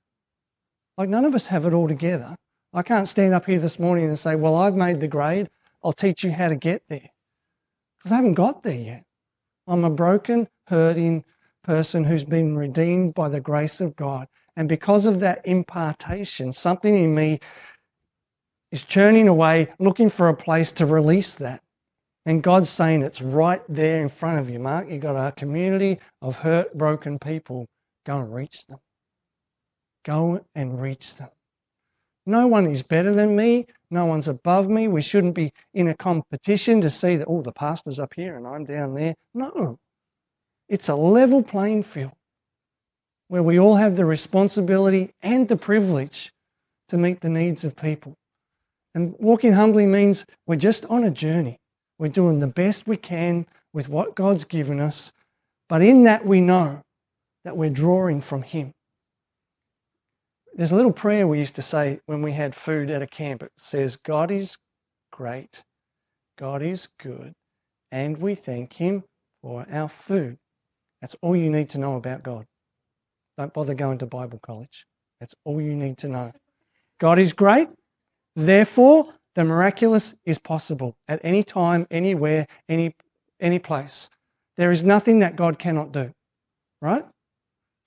Like 0.98 1.10
none 1.10 1.26
of 1.26 1.36
us 1.36 1.48
have 1.48 1.66
it 1.66 1.74
all 1.74 1.88
together. 1.88 2.36
I 2.74 2.84
can't 2.84 3.08
stand 3.08 3.34
up 3.34 3.46
here 3.46 3.60
this 3.60 3.80
morning 3.80 4.06
and 4.06 4.18
say, 4.18 4.36
Well, 4.36 4.56
I've 4.56 4.76
made 4.76 5.00
the 5.00 5.08
grade. 5.08 5.50
I'll 5.84 5.94
teach 5.94 6.24
you 6.24 6.32
how 6.32 6.50
to 6.50 6.56
get 6.56 6.84
there. 6.88 7.10
Because 7.98 8.12
I 8.12 8.16
haven't 8.16 8.36
got 8.36 8.64
there 8.64 8.74
yet. 8.74 9.04
I'm 9.68 9.86
a 9.86 9.90
broken, 9.90 10.48
hurting 10.68 11.24
person 11.64 12.04
who's 12.04 12.24
been 12.24 12.58
redeemed 12.58 13.14
by 13.14 13.30
the 13.30 13.40
grace 13.40 13.82
of 13.82 13.96
God. 13.96 14.28
And 14.56 14.70
because 14.70 15.06
of 15.06 15.20
that 15.22 15.42
impartation, 15.46 16.52
something 16.52 16.96
in 16.96 17.16
me 17.16 17.40
is 18.72 18.84
churning 18.84 19.28
away, 19.28 19.74
looking 19.80 20.10
for 20.10 20.30
a 20.30 20.36
place 20.36 20.72
to 20.74 20.86
release 20.86 21.36
that. 21.36 21.62
And 22.26 22.44
God's 22.44 22.70
saying 22.70 23.02
it's 23.02 23.22
right 23.22 23.62
there 23.70 24.02
in 24.02 24.10
front 24.10 24.40
of 24.40 24.50
you, 24.50 24.60
Mark. 24.60 24.90
You've 24.90 25.02
got 25.02 25.16
a 25.16 25.32
community 25.32 26.00
of 26.22 26.36
hurt, 26.36 26.78
broken 26.78 27.20
people. 27.20 27.68
Go 28.06 28.20
and 28.20 28.34
reach 28.34 28.66
them. 28.68 28.80
Go 30.06 30.46
and 30.56 30.82
reach 30.82 31.16
them. 31.16 31.30
No 32.26 32.48
one 32.48 32.68
is 32.68 32.84
better 32.84 33.14
than 33.14 33.36
me. 33.36 33.68
No 33.94 34.08
one's 34.08 34.28
above 34.28 34.70
me. 34.70 34.88
We 34.88 35.04
shouldn't 35.04 35.36
be 35.36 35.54
in 35.76 35.88
a 35.88 35.94
competition 35.94 36.82
to 36.82 36.90
see 36.90 37.18
that, 37.18 37.28
oh, 37.28 37.44
the 37.44 37.52
pastor's 37.52 38.00
up 38.00 38.12
here 38.16 38.36
and 38.36 38.48
I'm 38.48 38.66
down 38.66 38.96
there. 38.96 39.14
No. 39.36 39.78
It's 40.68 40.90
a 40.90 40.96
level 40.96 41.44
playing 41.44 41.84
field 41.84 42.14
where 43.28 43.44
we 43.44 43.60
all 43.60 43.76
have 43.76 43.96
the 43.96 44.04
responsibility 44.04 45.12
and 45.22 45.48
the 45.48 45.58
privilege 45.58 46.34
to 46.88 46.98
meet 46.98 47.22
the 47.22 47.30
needs 47.30 47.66
of 47.66 47.76
people. 47.76 48.16
And 48.96 49.14
walking 49.20 49.54
humbly 49.54 49.86
means 49.86 50.26
we're 50.48 50.56
just 50.56 50.86
on 50.86 51.04
a 51.04 51.12
journey. 51.12 51.60
We're 52.00 52.08
doing 52.08 52.40
the 52.40 52.48
best 52.48 52.88
we 52.88 52.98
can 52.98 53.46
with 53.74 53.90
what 53.90 54.16
God's 54.16 54.46
given 54.46 54.80
us. 54.80 55.12
But 55.70 55.84
in 55.84 56.06
that, 56.06 56.26
we 56.26 56.42
know 56.42 56.82
that 57.44 57.56
we're 57.56 57.70
drawing 57.70 58.22
from 58.22 58.42
Him. 58.42 58.72
There's 60.56 60.72
a 60.72 60.76
little 60.76 60.92
prayer 60.92 61.26
we 61.26 61.40
used 61.40 61.56
to 61.56 61.64
say 61.64 62.00
when 62.06 62.22
we 62.22 62.32
had 62.32 62.54
food 62.54 62.92
at 62.92 63.02
a 63.02 63.08
camp. 63.08 63.42
It 63.42 63.52
says, 63.58 63.96
God 63.96 64.30
is 64.30 64.56
great, 65.12 65.64
God 66.38 66.62
is 66.62 66.88
good, 67.00 67.34
and 67.92 68.16
we 68.16 68.36
thank 68.36 68.72
Him 68.72 69.04
for 69.42 69.66
our 69.72 69.90
food. 69.90 70.38
That's 71.02 71.16
all 71.22 71.36
you 71.36 71.50
need 71.50 71.70
to 71.70 71.80
know 71.80 71.96
about 71.96 72.22
God. 72.22 72.46
Don't 73.36 73.52
bother 73.52 73.74
going 73.74 73.98
to 73.98 74.06
Bible 74.06 74.40
college. 74.46 74.86
That's 75.20 75.34
all 75.44 75.60
you 75.60 75.76
need 75.76 75.98
to 76.00 76.08
know. 76.08 76.32
God 77.00 77.18
is 77.18 77.34
great, 77.34 77.70
therefore, 78.36 79.12
the 79.34 79.44
miraculous 79.44 80.14
is 80.24 80.38
possible 80.38 80.96
at 81.08 81.20
any 81.24 81.42
time, 81.42 81.88
anywhere, 81.90 82.46
any, 82.70 82.96
any 83.40 83.58
place. 83.58 84.08
There 84.58 84.72
is 84.72 84.84
nothing 84.84 85.20
that 85.20 85.36
God 85.36 85.58
cannot 85.58 85.92
do, 85.92 86.12
right? 86.80 87.06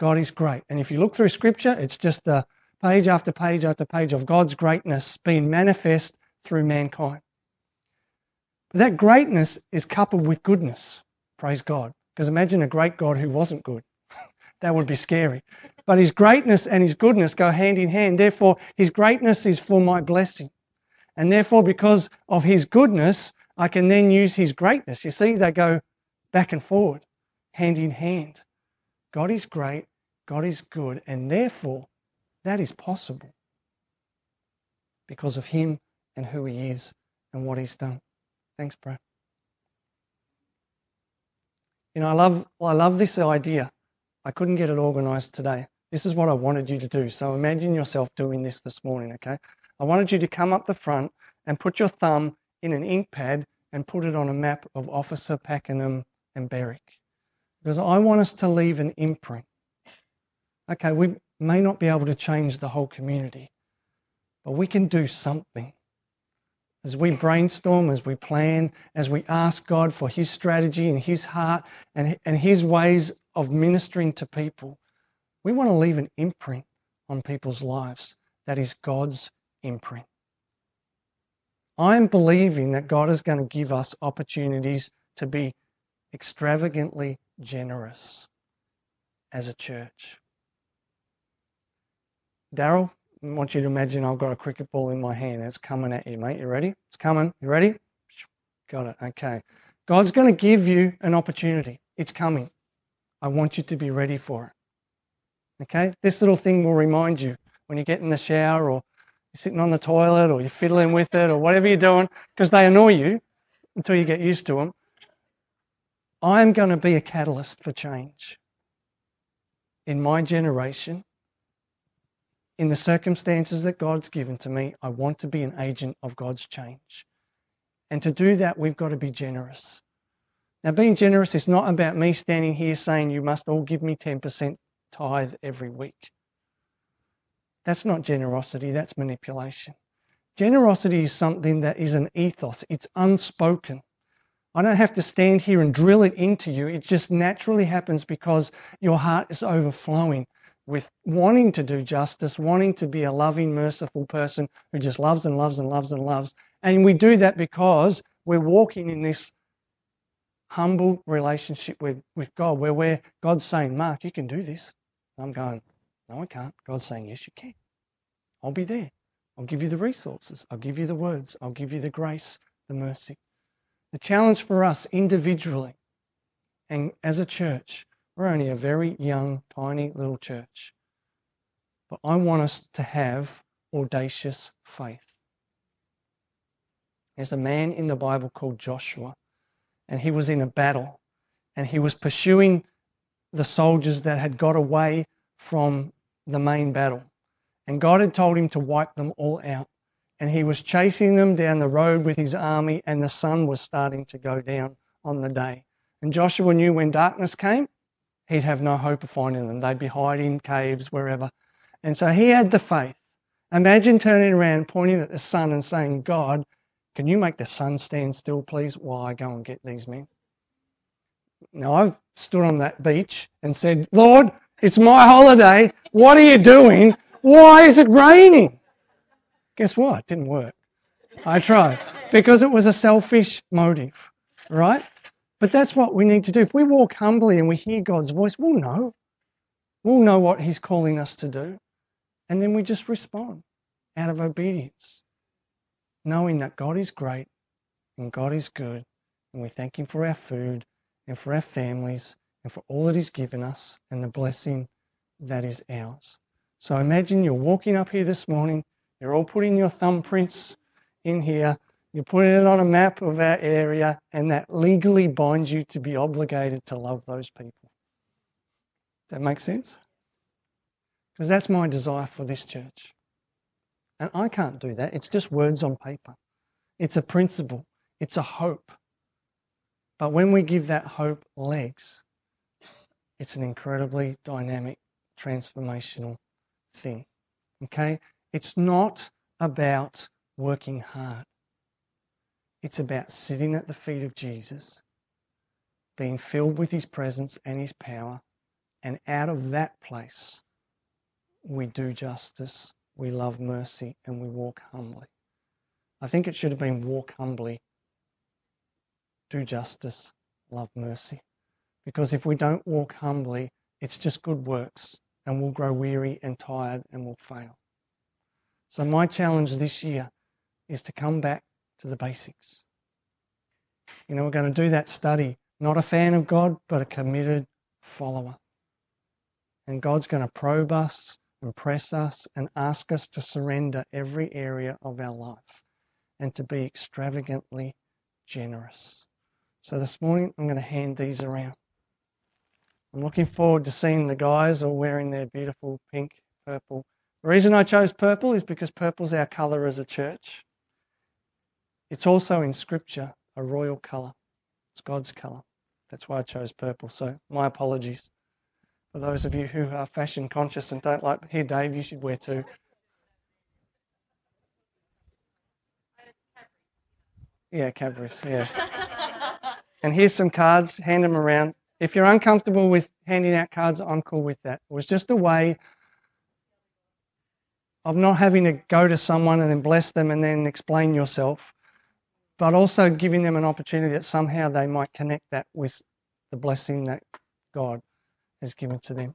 God 0.01 0.19
is 0.19 0.33
great. 0.33 0.65
And 0.69 0.81
if 0.81 0.91
you 0.91 0.99
look 0.99 1.15
through 1.15 1.29
Scripture, 1.29 1.77
it's 1.79 1.97
just 1.97 2.27
a 2.27 2.45
page 2.83 3.09
after 3.09 3.33
page 3.33 3.65
after 3.65 3.85
page 3.85 4.13
of 4.13 4.27
God's 4.27 4.55
greatness 4.55 5.17
being 5.19 5.51
manifest 5.51 6.17
through 6.45 6.65
mankind. 6.65 7.21
But 8.71 8.79
that 8.79 8.97
greatness 8.97 9.59
is 9.73 9.85
coupled 9.85 10.27
with 10.27 10.43
goodness. 10.43 11.03
Praise 11.39 11.63
God. 11.63 11.93
Because 12.15 12.29
imagine 12.29 12.63
a 12.63 12.67
great 12.67 12.97
God 12.97 13.19
who 13.19 13.31
wasn't 13.31 13.63
good. 13.63 13.83
that 14.61 14.75
would 14.75 14.87
be 14.87 14.95
scary. 14.95 15.43
But 15.87 15.99
his 15.99 16.11
greatness 16.11 16.67
and 16.67 16.83
his 16.83 16.95
goodness 16.95 17.35
go 17.35 17.51
hand 17.51 17.79
in 17.79 17.89
hand. 17.89 18.19
Therefore, 18.19 18.57
his 18.77 18.91
greatness 18.91 19.47
is 19.47 19.59
for 19.59 19.81
my 19.81 20.01
blessing. 20.01 20.51
And 21.17 21.33
therefore, 21.33 21.63
because 21.63 22.11
of 22.29 22.45
his 22.45 22.65
goodness, 22.65 23.33
I 23.57 23.69
can 23.69 23.89
then 23.89 24.11
use 24.11 24.35
his 24.35 24.53
greatness. 24.53 25.05
You 25.05 25.11
see, 25.11 25.37
they 25.37 25.51
go 25.51 25.81
back 26.33 26.53
and 26.53 26.63
forward, 26.63 27.05
hand 27.53 27.79
in 27.79 27.91
hand. 27.91 28.43
God 29.13 29.31
is 29.31 29.47
great, 29.47 29.87
God 30.27 30.45
is 30.45 30.61
good, 30.61 31.03
and 31.07 31.31
therefore 31.31 31.87
that 32.47 32.61
is 32.61 32.73
possible 32.73 33.31
because 35.09 35.37
of 35.37 35.45
him 35.45 35.79
and 36.17 36.25
who 36.25 36.45
he 36.45 36.71
is 36.71 36.93
and 37.33 37.45
what 37.45 37.59
he's 37.59 37.77
done. 37.77 37.99
Thanks, 38.59 38.77
bro. 38.77 38.97
You 41.95 42.03
know, 42.03 42.09
I 42.09 42.13
love 42.13 42.47
I 42.63 42.73
love 42.73 42.99
this 42.99 43.19
idea. 43.19 43.71
I 44.25 44.31
couldn't 44.31 44.57
get 44.57 44.71
it 44.71 44.79
organized 44.79 45.33
today. 45.33 45.67
This 45.93 46.07
is 46.07 46.15
what 46.15 46.29
I 46.29 46.35
wanted 46.35 46.69
you 46.71 46.79
to 46.79 46.89
do. 46.89 47.09
So 47.09 47.35
imagine 47.35 47.75
yourself 47.75 48.09
doing 48.17 48.43
this 48.43 48.61
this 48.61 48.83
morning, 48.85 49.13
okay? 49.15 49.37
I 49.81 49.85
wanted 49.85 50.13
you 50.13 50.19
to 50.19 50.29
come 50.29 50.53
up 50.53 50.67
the 50.67 50.75
front 50.75 51.11
and 51.47 51.59
put 51.59 51.79
your 51.79 51.89
thumb 51.89 52.35
in 52.63 52.73
an 52.73 52.85
ink 52.85 53.09
pad 53.13 53.45
and 53.73 53.87
put 53.87 54.05
it 54.05 54.15
on 54.15 54.29
a 54.29 54.35
map 54.35 54.67
of 54.75 54.89
Officer 54.89 55.37
Pakenham 55.37 56.03
and 56.35 56.49
Berwick. 56.49 56.81
Because 57.63 57.79
I 57.79 57.99
want 57.99 58.21
us 58.21 58.35
to 58.35 58.49
leave 58.49 58.81
an 58.81 58.93
imprint. 58.97 59.45
Okay, 60.71 60.93
we 60.93 61.15
may 61.41 61.61
not 61.61 61.79
be 61.79 61.89
able 61.89 62.07
to 62.07 62.15
change 62.15 62.59
the 62.59 62.69
whole 62.69 62.87
community, 62.87 63.51
but 64.45 64.53
we 64.53 64.67
can 64.67 64.87
do 64.87 65.07
something. 65.07 65.73
As 66.85 66.97
we 66.97 67.11
brainstorm, 67.11 67.91
as 67.91 68.05
we 68.05 68.15
plan, 68.15 68.73
as 68.95 69.11
we 69.11 69.25
ask 69.29 69.67
God 69.67 69.93
for 69.93 70.09
His 70.09 70.31
strategy 70.31 70.89
and 70.89 70.99
His 70.99 71.25
heart 71.25 71.65
and, 71.95 72.19
and 72.25 72.39
His 72.39 72.63
ways 72.65 73.13
of 73.35 73.51
ministering 73.51 74.13
to 74.15 74.27
people, 74.27 74.79
we 75.45 75.53
want 75.53 75.69
to 75.69 75.75
leave 75.75 75.99
an 75.99 76.09
imprint 76.17 76.65
on 77.09 77.23
people's 77.23 77.63
lives 77.63 78.17
that 78.47 78.59
is 78.59 78.75
God's 78.75 79.31
imprint. 79.63 80.07
I'm 81.79 82.07
believing 82.07 82.73
that 82.73 82.89
God 82.89 83.11
is 83.11 83.23
going 83.23 83.39
to 83.39 83.45
give 83.45 83.73
us 83.73 83.95
opportunities 84.01 84.91
to 85.17 85.27
be 85.27 85.53
extravagantly 86.15 87.19
generous 87.41 88.27
as 89.33 89.49
a 89.49 89.55
church. 89.55 90.19
Daryl, 92.55 92.91
I 93.23 93.27
want 93.27 93.55
you 93.55 93.61
to 93.61 93.67
imagine 93.67 94.05
I've 94.05 94.19
got 94.19 94.33
a 94.33 94.37
cricket 94.37 94.71
ball 94.73 94.91
in 94.91 95.01
my 95.01 95.15
hand. 95.15 95.43
It's 95.43 95.59
coming 95.59 95.93
at 95.93 96.07
you, 96.07 96.19
mate. 96.19 96.39
You 96.39 96.47
ready? 96.47 96.75
It's 96.89 96.97
coming. 96.97 97.33
You 97.41 97.49
ready? 97.49 97.75
Got 98.71 98.87
it. 98.87 98.97
Okay. 99.03 99.43
God's 99.87 100.13
going 100.13 100.29
to 100.29 100.33
give 100.41 100.69
you 100.69 100.93
an 101.01 101.15
opportunity. 101.15 101.79
It's 101.97 102.13
coming. 102.13 102.51
I 103.23 103.29
want 103.29 103.57
you 103.57 103.63
to 103.65 103.77
be 103.77 103.91
ready 103.91 104.17
for 104.17 104.53
it. 105.61 105.65
Okay? 105.65 105.95
This 106.03 106.21
little 106.21 106.37
thing 106.37 106.65
will 106.65 106.75
remind 106.75 107.21
you 107.21 107.37
when 107.67 107.79
you 107.79 107.85
get 107.85 108.01
in 108.01 108.11
the 108.11 108.17
shower 108.17 108.71
or 108.71 108.75
you're 108.75 109.39
sitting 109.39 109.61
on 109.61 109.71
the 109.71 109.79
toilet 109.79 110.31
or 110.31 110.41
you're 110.41 110.51
fiddling 110.51 110.93
with 110.93 111.15
it 111.15 111.31
or 111.31 111.39
whatever 111.39 111.67
you're 111.69 111.77
doing 111.77 112.09
because 112.37 112.51
they 112.51 112.67
annoy 112.67 112.95
you 112.95 113.21
until 113.77 113.97
you 113.97 114.05
get 114.05 114.21
used 114.21 114.47
to 114.47 114.57
them. 114.57 114.73
I'm 116.23 116.53
going 116.53 116.71
to 116.71 116.77
be 116.77 116.95
a 116.95 117.01
catalyst 117.01 117.63
for 117.63 117.73
change 117.73 118.39
in 119.87 120.01
my 120.03 120.23
generation. 120.23 121.05
In 122.59 122.69
the 122.69 122.77
circumstances 122.77 123.65
that 123.65 123.79
God's 123.79 124.09
given 124.09 124.39
to 124.39 124.49
me, 124.49 124.75
I 124.81 124.89
want 124.89 125.19
to 125.21 125.29
be 125.29 125.43
an 125.43 125.59
agent 125.59 125.97
of 126.03 126.17
God's 126.17 126.47
change. 126.47 127.07
And 127.91 128.03
to 128.03 128.11
do 128.11 128.37
that, 128.37 128.59
we've 128.59 128.77
got 128.77 128.89
to 128.89 128.97
be 128.97 129.11
generous. 129.11 129.83
Now, 130.65 130.71
being 130.73 130.97
generous 130.97 131.35
is 131.35 131.47
not 131.47 131.69
about 131.69 131.97
me 131.97 132.13
standing 132.13 132.55
here 132.55 132.75
saying, 132.75 133.11
You 133.11 133.23
must 133.23 133.47
all 133.47 133.63
give 133.63 133.83
me 133.83 133.95
10% 133.95 134.57
tithe 134.91 135.35
every 135.43 135.69
week. 135.69 136.11
That's 137.65 137.85
not 137.85 138.03
generosity, 138.03 138.71
that's 138.71 138.97
manipulation. 138.97 139.75
Generosity 140.37 141.03
is 141.03 141.13
something 141.13 141.61
that 141.61 141.79
is 141.79 141.95
an 141.95 142.09
ethos, 142.15 142.65
it's 142.69 142.87
unspoken. 142.97 143.83
I 144.55 144.63
don't 144.63 144.77
have 144.77 144.95
to 144.95 145.03
stand 145.03 145.43
here 145.43 145.61
and 145.61 145.75
drill 145.75 146.03
it 146.03 146.15
into 146.15 146.51
you. 146.51 146.69
It 146.69 146.83
just 146.83 147.11
naturally 147.11 147.67
happens 147.67 148.05
because 148.05 148.51
your 148.81 148.99
heart 148.99 149.27
is 149.29 149.43
overflowing 149.43 150.27
with 150.67 150.91
wanting 151.05 151.53
to 151.53 151.63
do 151.63 151.83
justice, 151.83 152.39
wanting 152.39 152.75
to 152.75 152.87
be 152.87 153.05
a 153.05 153.13
loving, 153.13 153.55
merciful 153.55 154.07
person 154.07 154.49
who 154.73 154.79
just 154.79 154.99
loves 154.99 155.27
and 155.27 155.39
loves 155.39 155.59
and 155.59 155.69
loves 155.69 155.93
and 155.93 156.03
loves. 156.05 156.35
And 156.63 156.85
we 156.85 156.93
do 156.95 157.17
that 157.19 157.37
because 157.37 158.03
we're 158.25 158.41
walking 158.41 158.91
in 158.91 159.03
this 159.03 159.31
humble 160.51 161.03
relationship 161.07 161.81
with, 161.81 162.03
with 162.17 162.35
God 162.35 162.59
where 162.59 162.75
we're, 162.75 163.01
God's 163.23 163.45
saying, 163.45 163.77
Mark, 163.77 164.05
you 164.05 164.13
can 164.13 164.27
do 164.27 164.43
this. 164.43 164.73
I'm 165.19 165.33
going, 165.33 165.63
no, 166.09 166.21
I 166.23 166.27
can't. 166.27 166.55
God's 166.67 166.85
saying, 166.85 167.07
Yes, 167.09 167.27
you 167.27 167.33
can. 167.37 167.55
I'll 168.43 168.53
be 168.53 168.65
there. 168.65 168.91
I'll 169.39 169.45
give 169.45 169.63
you 169.63 169.69
the 169.69 169.77
resources. 169.77 170.47
I'll 170.51 170.59
give 170.59 170.79
you 170.79 170.87
the 170.87 170.95
words. 170.95 171.37
I'll 171.43 171.51
give 171.51 171.73
you 171.73 171.81
the 171.81 171.91
grace, 171.91 172.39
the 172.69 172.75
mercy. 172.75 173.17
The 173.93 173.99
challenge 173.99 174.45
for 174.45 174.65
us 174.65 174.87
individually 174.93 175.75
and 176.71 176.93
as 177.03 177.19
a 177.19 177.25
church, 177.25 177.87
we're 178.17 178.29
only 178.29 178.49
a 178.49 178.57
very 178.57 178.97
young, 178.99 179.43
tiny 179.55 179.93
little 179.95 180.17
church. 180.17 180.73
But 181.91 182.01
I 182.03 182.17
want 182.17 182.43
us 182.43 182.63
to 182.75 182.83
have 182.83 183.43
audacious 183.75 184.51
faith. 184.65 185.05
There's 187.17 187.33
a 187.33 187.37
man 187.37 187.73
in 187.73 187.87
the 187.87 187.97
Bible 187.97 188.31
called 188.31 188.59
Joshua, 188.59 189.15
and 189.89 190.01
he 190.01 190.11
was 190.11 190.31
in 190.31 190.41
a 190.41 190.47
battle, 190.47 190.99
and 191.57 191.67
he 191.67 191.79
was 191.79 191.95
pursuing 191.95 192.65
the 193.33 193.45
soldiers 193.45 194.03
that 194.03 194.19
had 194.19 194.39
got 194.39 194.57
away 194.57 195.05
from 195.39 195.93
the 196.27 196.39
main 196.39 196.73
battle. 196.73 197.03
And 197.67 197.81
God 197.81 198.01
had 198.01 198.15
told 198.15 198.39
him 198.39 198.49
to 198.51 198.61
wipe 198.61 198.95
them 198.95 199.13
all 199.17 199.41
out. 199.45 199.67
And 200.19 200.31
he 200.31 200.45
was 200.45 200.63
chasing 200.63 201.15
them 201.17 201.35
down 201.35 201.59
the 201.59 201.69
road 201.69 202.05
with 202.05 202.17
his 202.17 202.35
army, 202.35 202.83
and 202.87 203.03
the 203.03 203.09
sun 203.09 203.47
was 203.47 203.61
starting 203.61 204.07
to 204.07 204.19
go 204.19 204.41
down 204.41 204.77
on 205.05 205.21
the 205.21 205.29
day. 205.29 205.63
And 206.01 206.13
Joshua 206.13 206.55
knew 206.55 206.73
when 206.73 206.91
darkness 206.91 207.35
came, 207.35 207.69
he'd 208.29 208.45
have 208.45 208.63
no 208.63 208.77
hope 208.77 209.03
of 209.03 209.11
finding 209.11 209.47
them. 209.47 209.61
They'd 209.61 209.79
be 209.79 209.87
hiding 209.87 210.27
in 210.27 210.41
caves, 210.41 210.93
wherever. 210.93 211.31
And 211.83 211.97
so 211.97 212.09
he 212.09 212.29
had 212.29 212.51
the 212.51 212.59
faith. 212.59 212.97
Imagine 213.53 213.99
turning 213.99 214.33
around, 214.33 214.69
pointing 214.69 215.01
at 215.01 215.11
the 215.11 215.19
sun, 215.19 215.53
and 215.53 215.65
saying, 215.65 216.03
God, 216.03 216.45
can 216.95 217.07
you 217.07 217.19
make 217.19 217.37
the 217.37 217.47
sun 217.47 217.79
stand 217.79 218.15
still, 218.15 218.43
please, 218.43 218.77
while 218.77 219.03
I 219.03 219.15
go 219.15 219.31
and 219.31 219.45
get 219.45 219.61
these 219.63 219.87
men? 219.87 220.09
Now, 221.53 221.75
I've 221.75 221.99
stood 222.17 222.45
on 222.45 222.59
that 222.59 222.83
beach 222.83 223.29
and 223.43 223.55
said, 223.55 223.87
Lord, 223.93 224.33
it's 224.63 224.79
my 224.79 225.05
holiday. 225.05 225.73
What 225.93 226.17
are 226.17 226.23
you 226.23 226.39
doing? 226.39 226.97
Why 227.23 227.63
is 227.63 227.79
it 227.79 227.89
raining? 227.89 228.59
Guess 229.57 229.77
what? 229.77 230.01
It 230.01 230.07
didn't 230.07 230.27
work. 230.27 230.55
I 231.25 231.41
tried 231.41 231.79
because 232.11 232.43
it 232.43 232.51
was 232.51 232.67
a 232.67 232.73
selfish 232.73 233.43
motive, 233.51 234.11
right? 234.51 234.85
But 235.41 235.53
that's 235.53 235.77
what 235.77 235.95
we 235.95 236.05
need 236.05 236.25
to 236.25 236.33
do. 236.33 236.41
If 236.41 236.55
we 236.55 236.65
walk 236.65 236.95
humbly 236.95 237.39
and 237.39 237.49
we 237.49 237.57
hear 237.57 237.83
God's 237.83 238.11
voice, 238.11 238.37
we'll 238.39 238.55
know. 238.59 238.93
We'll 239.85 240.01
know 240.03 240.19
what 240.19 240.41
He's 240.41 240.59
calling 240.59 240.99
us 240.99 241.17
to 241.17 241.29
do. 241.29 241.59
And 242.29 242.43
then 242.43 242.55
we 242.55 242.63
just 242.63 242.89
respond 242.89 243.43
out 243.97 244.11
of 244.11 244.21
obedience, 244.21 245.03
knowing 246.05 246.41
that 246.41 246.57
God 246.57 246.77
is 246.77 246.91
great 246.91 247.27
and 247.99 248.11
God 248.13 248.33
is 248.33 248.49
good. 248.49 248.83
And 249.33 249.43
we 249.43 249.49
thank 249.49 249.79
Him 249.79 249.87
for 249.87 250.07
our 250.07 250.15
food 250.15 250.65
and 251.07 251.19
for 251.19 251.35
our 251.35 251.41
families 251.41 252.17
and 252.45 252.53
for 252.53 252.63
all 252.69 252.87
that 252.87 252.97
He's 252.97 253.11
given 253.11 253.43
us 253.43 253.79
and 253.91 254.03
the 254.03 254.09
blessing 254.09 254.67
that 255.21 255.45
is 255.45 255.63
ours. 255.71 256.19
So 256.59 256.79
imagine 256.79 257.23
you're 257.23 257.35
walking 257.35 257.77
up 257.77 257.91
here 257.91 258.05
this 258.05 258.27
morning, 258.27 258.65
you're 259.01 259.15
all 259.15 259.25
putting 259.25 259.57
your 259.57 259.71
thumbprints 259.71 260.57
in 261.05 261.21
here, 261.21 261.57
you're 261.97 262.05
putting 262.05 262.33
it 262.33 262.47
on 262.47 262.61
a 262.61 262.65
map 262.65 263.01
of 263.01 263.19
our 263.21 263.39
area, 263.39 263.99
and 264.13 264.31
that 264.31 264.45
legally 264.55 265.09
binds 265.09 265.51
you 265.51 265.65
to 265.71 265.81
be 265.81 265.97
obligated 265.97 266.61
to 266.67 266.77
love 266.77 267.03
those 267.07 267.31
people. 267.31 267.55
Does 269.09 269.19
that 269.19 269.23
make 269.23 269.41
sense? 269.41 269.75
Because 271.15 271.27
that's 271.27 271.49
my 271.49 271.67
desire 271.69 272.05
for 272.05 272.23
this 272.27 272.45
church. 272.45 272.93
And 273.99 274.11
I 274.13 274.29
can't 274.29 274.59
do 274.59 274.75
that. 274.75 274.93
It's 274.93 275.09
just 275.09 275.33
words 275.33 275.63
on 275.63 275.75
paper. 275.77 276.15
It's 276.79 276.99
a 276.99 277.03
principle, 277.03 277.65
it's 277.99 278.19
a 278.19 278.23
hope. 278.23 278.71
But 279.99 280.13
when 280.13 280.33
we 280.33 280.43
give 280.43 280.67
that 280.67 280.87
hope 280.87 281.25
legs, 281.35 282.03
it's 283.19 283.37
an 283.37 283.43
incredibly 283.43 284.17
dynamic, 284.23 284.77
transformational 285.19 286.17
thing. 286.75 287.07
Okay? 287.65 288.01
It's 288.35 288.55
not 288.59 289.09
about 289.41 290.07
working 290.37 290.81
hard. 290.81 291.25
It's 292.67 292.81
about 292.81 293.13
sitting 293.13 293.55
at 293.55 293.69
the 293.69 293.75
feet 293.75 294.03
of 294.03 294.17
Jesus, 294.17 294.83
being 295.97 296.19
filled 296.19 296.59
with 296.59 296.73
his 296.73 296.85
presence 296.85 297.39
and 297.45 297.61
his 297.61 297.73
power, 297.73 298.21
and 298.83 298.99
out 299.07 299.29
of 299.29 299.51
that 299.51 299.81
place, 299.81 300.43
we 301.45 301.67
do 301.67 301.93
justice, 301.93 302.73
we 302.97 303.13
love 303.13 303.39
mercy, 303.39 303.95
and 304.05 304.21
we 304.21 304.27
walk 304.27 304.63
humbly. 304.73 305.07
I 306.01 306.09
think 306.09 306.27
it 306.27 306.35
should 306.35 306.51
have 306.51 306.59
been 306.59 306.85
walk 306.85 307.15
humbly, 307.17 307.61
do 309.31 309.45
justice, 309.45 310.13
love 310.51 310.71
mercy. 310.75 311.21
Because 311.85 312.15
if 312.15 312.27
we 312.27 312.35
don't 312.35 312.67
walk 312.67 312.95
humbly, 312.95 313.49
it's 313.81 313.97
just 313.97 314.25
good 314.25 314.45
works 314.45 314.99
and 315.25 315.41
we'll 315.41 315.53
grow 315.53 315.73
weary 315.73 316.19
and 316.21 316.37
tired 316.37 316.83
and 316.91 317.07
we'll 317.07 317.15
fail. 317.15 317.55
So, 318.67 318.85
my 318.85 319.07
challenge 319.07 319.57
this 319.57 319.85
year 319.85 320.11
is 320.69 320.83
to 320.83 320.93
come 320.93 321.21
back 321.21 321.45
to 321.81 321.89
the 321.89 321.97
basics. 321.97 322.65
You 324.09 324.17
know, 324.17 324.25
we're 324.25 324.31
going 324.31 324.53
to 324.53 324.63
do 324.63 324.71
that 324.71 324.89
study. 324.89 325.37
Not 325.61 325.77
a 325.77 325.83
fan 325.83 326.15
of 326.15 326.27
God, 326.27 326.57
but 326.69 326.83
a 326.83 326.85
committed 326.85 327.47
follower. 327.81 328.37
And 329.67 329.83
God's 329.83 330.07
going 330.07 330.23
to 330.23 330.33
probe 330.33 330.73
us 330.73 331.17
and 331.43 331.55
press 331.55 331.93
us 331.93 332.27
and 332.37 332.49
ask 332.57 332.93
us 332.93 333.09
to 333.09 333.21
surrender 333.21 333.85
every 333.93 334.33
area 334.35 334.77
of 334.83 335.01
our 335.01 335.13
life 335.13 335.63
and 336.21 336.35
to 336.35 336.45
be 336.45 336.65
extravagantly 336.65 337.73
generous. 338.27 339.07
So 339.63 339.79
this 339.79 340.01
morning, 340.01 340.33
I'm 340.39 340.47
going 340.47 340.57
to 340.57 340.63
hand 340.63 340.97
these 340.97 341.23
around. 341.23 341.55
I'm 342.95 343.03
looking 343.03 343.27
forward 343.27 343.65
to 343.65 343.71
seeing 343.71 344.07
the 344.07 344.15
guys 344.15 344.63
all 344.63 344.77
wearing 344.77 345.11
their 345.11 345.27
beautiful 345.27 345.79
pink, 345.93 346.13
purple. 346.47 346.83
The 347.23 347.29
reason 347.29 347.53
I 347.53 347.65
chose 347.65 347.93
purple 347.93 348.33
is 348.33 348.45
because 348.45 348.71
purple's 348.71 349.13
our 349.13 349.27
colour 349.27 349.67
as 349.67 349.79
a 349.79 349.85
church. 349.85 350.45
It's 351.91 352.07
also 352.07 352.43
in 352.43 352.53
Scripture 352.53 353.15
a 353.37 353.43
royal 353.43 353.77
colour. 353.77 354.13
It's 354.73 354.81
God's 354.81 355.13
colour. 355.13 355.43
That's 355.91 356.09
why 356.09 356.19
I 356.19 356.23
chose 356.23 356.53
purple. 356.53 356.89
So 356.89 357.19
my 357.31 357.47
apologies 357.47 358.11
for 358.93 358.99
those 358.99 359.25
of 359.25 359.35
you 359.35 359.47
who 359.47 359.69
are 359.69 359.87
fashion 359.87 360.29
conscious 360.29 360.73
and 360.73 360.81
don't 360.81 361.05
like. 361.05 361.31
Here, 361.31 361.45
Dave, 361.45 361.77
you 361.77 361.83
should 361.83 362.03
wear 362.03 362.17
two. 362.17 362.45
Yeah, 367.53 367.71
Cadbury's. 367.71 368.23
Yeah. 368.27 368.49
and 369.83 369.95
here's 369.95 370.15
some 370.15 370.31
cards. 370.31 370.77
Hand 370.79 371.05
them 371.05 371.17
around. 371.17 371.55
If 371.79 371.95
you're 371.95 372.07
uncomfortable 372.07 372.71
with 372.71 372.91
handing 373.07 373.35
out 373.35 373.51
cards, 373.51 373.81
I'm 373.81 374.03
cool 374.03 374.23
with 374.23 374.39
that. 374.45 374.61
It 374.71 374.75
was 374.75 374.87
just 374.87 375.11
a 375.11 375.17
way 375.17 375.59
of 377.85 377.97
not 377.97 378.15
having 378.15 378.45
to 378.45 378.53
go 378.69 378.89
to 378.89 378.97
someone 378.97 379.41
and 379.41 379.51
then 379.51 379.61
bless 379.61 379.93
them 379.93 380.11
and 380.11 380.25
then 380.25 380.47
explain 380.47 380.95
yourself, 380.95 381.55
but 382.39 382.55
also 382.55 382.91
giving 382.91 383.23
them 383.23 383.37
an 383.37 383.45
opportunity 383.45 383.93
that 383.93 384.05
somehow 384.05 384.49
they 384.49 384.67
might 384.67 384.93
connect 384.93 385.25
that 385.31 385.47
with 385.55 385.81
the 386.31 386.37
blessing 386.37 386.85
that 386.85 387.03
God 387.55 387.81
has 388.41 388.55
given 388.55 388.79
to 388.81 388.95
them. 388.95 389.15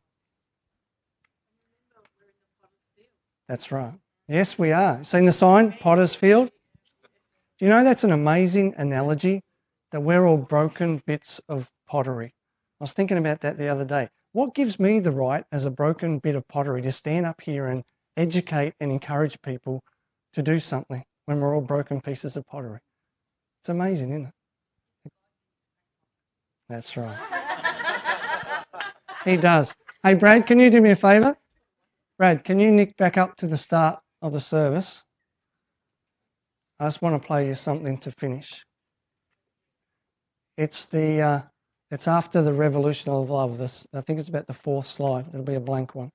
That's 3.48 3.72
right. 3.72 3.94
Yes, 4.28 4.58
we 4.58 4.72
are. 4.72 5.04
Seen 5.04 5.26
the 5.26 5.32
sign? 5.32 5.74
Potter's 5.74 6.16
Field? 6.16 6.50
Do 7.60 7.66
you 7.66 7.70
know 7.70 7.84
that's 7.84 8.04
an 8.06 8.14
amazing 8.14 8.74
analogy? 8.78 9.42
That 9.92 10.02
we're 10.02 10.26
all 10.26 10.38
broken 10.38 11.04
bits 11.06 11.40
of 11.50 11.70
pottery. 11.86 12.34
I 12.80 12.84
was 12.84 12.94
thinking 12.94 13.18
about 13.18 13.42
that 13.42 13.58
the 13.58 13.68
other 13.68 13.84
day. 13.84 14.10
What 14.32 14.56
gives 14.56 14.80
me 14.80 15.02
the 15.02 15.12
right 15.12 15.44
as 15.52 15.66
a 15.66 15.70
broken 15.70 16.20
bit 16.20 16.36
of 16.36 16.48
pottery 16.48 16.82
to 16.84 16.92
stand 16.94 17.26
up 17.26 17.42
here 17.42 17.68
and 17.68 17.84
educate 18.16 18.74
and 18.80 18.90
encourage 18.92 19.40
people 19.42 19.84
to 20.34 20.42
do 20.42 20.58
something 20.60 21.04
when 21.26 21.42
we're 21.42 21.54
all 21.54 21.62
broken 21.62 22.00
pieces 22.00 22.38
of 22.38 22.48
pottery? 22.48 22.80
It's 23.62 23.70
amazing, 23.70 24.10
isn't 24.12 24.26
it? 24.26 24.34
That's 26.68 26.98
right. 26.98 27.18
he 29.24 29.38
does. 29.38 29.76
Hey, 30.02 30.16
Brad, 30.16 30.48
can 30.48 30.60
you 30.60 30.72
do 30.72 30.82
me 30.82 30.90
a 30.90 30.96
favour? 30.96 31.38
Brad, 32.18 32.44
can 32.44 32.60
you 32.60 32.72
nick 32.72 32.98
back 32.98 33.18
up 33.18 33.36
to 33.38 33.46
the 33.46 33.58
start 33.58 34.00
of 34.24 34.34
the 34.34 34.40
service? 34.40 35.04
I 36.80 36.88
just 36.88 37.04
want 37.04 37.22
to 37.22 37.28
play 37.28 37.48
you 37.48 37.54
something 37.54 38.00
to 38.00 38.12
finish. 38.12 38.66
It's 40.58 40.88
the 40.88 41.22
uh, 41.22 41.42
it's 41.92 42.08
after 42.08 42.42
the 42.42 42.54
revolution 42.54 43.12
of 43.12 43.30
love. 43.30 43.60
This 43.60 43.86
I 43.94 44.02
think 44.02 44.20
it's 44.20 44.30
about 44.30 44.48
the 44.48 44.54
fourth 44.54 44.88
slide. 44.88 45.28
It'll 45.28 45.44
be 45.44 45.54
a 45.54 45.60
blank 45.60 45.94
one. 45.94 46.10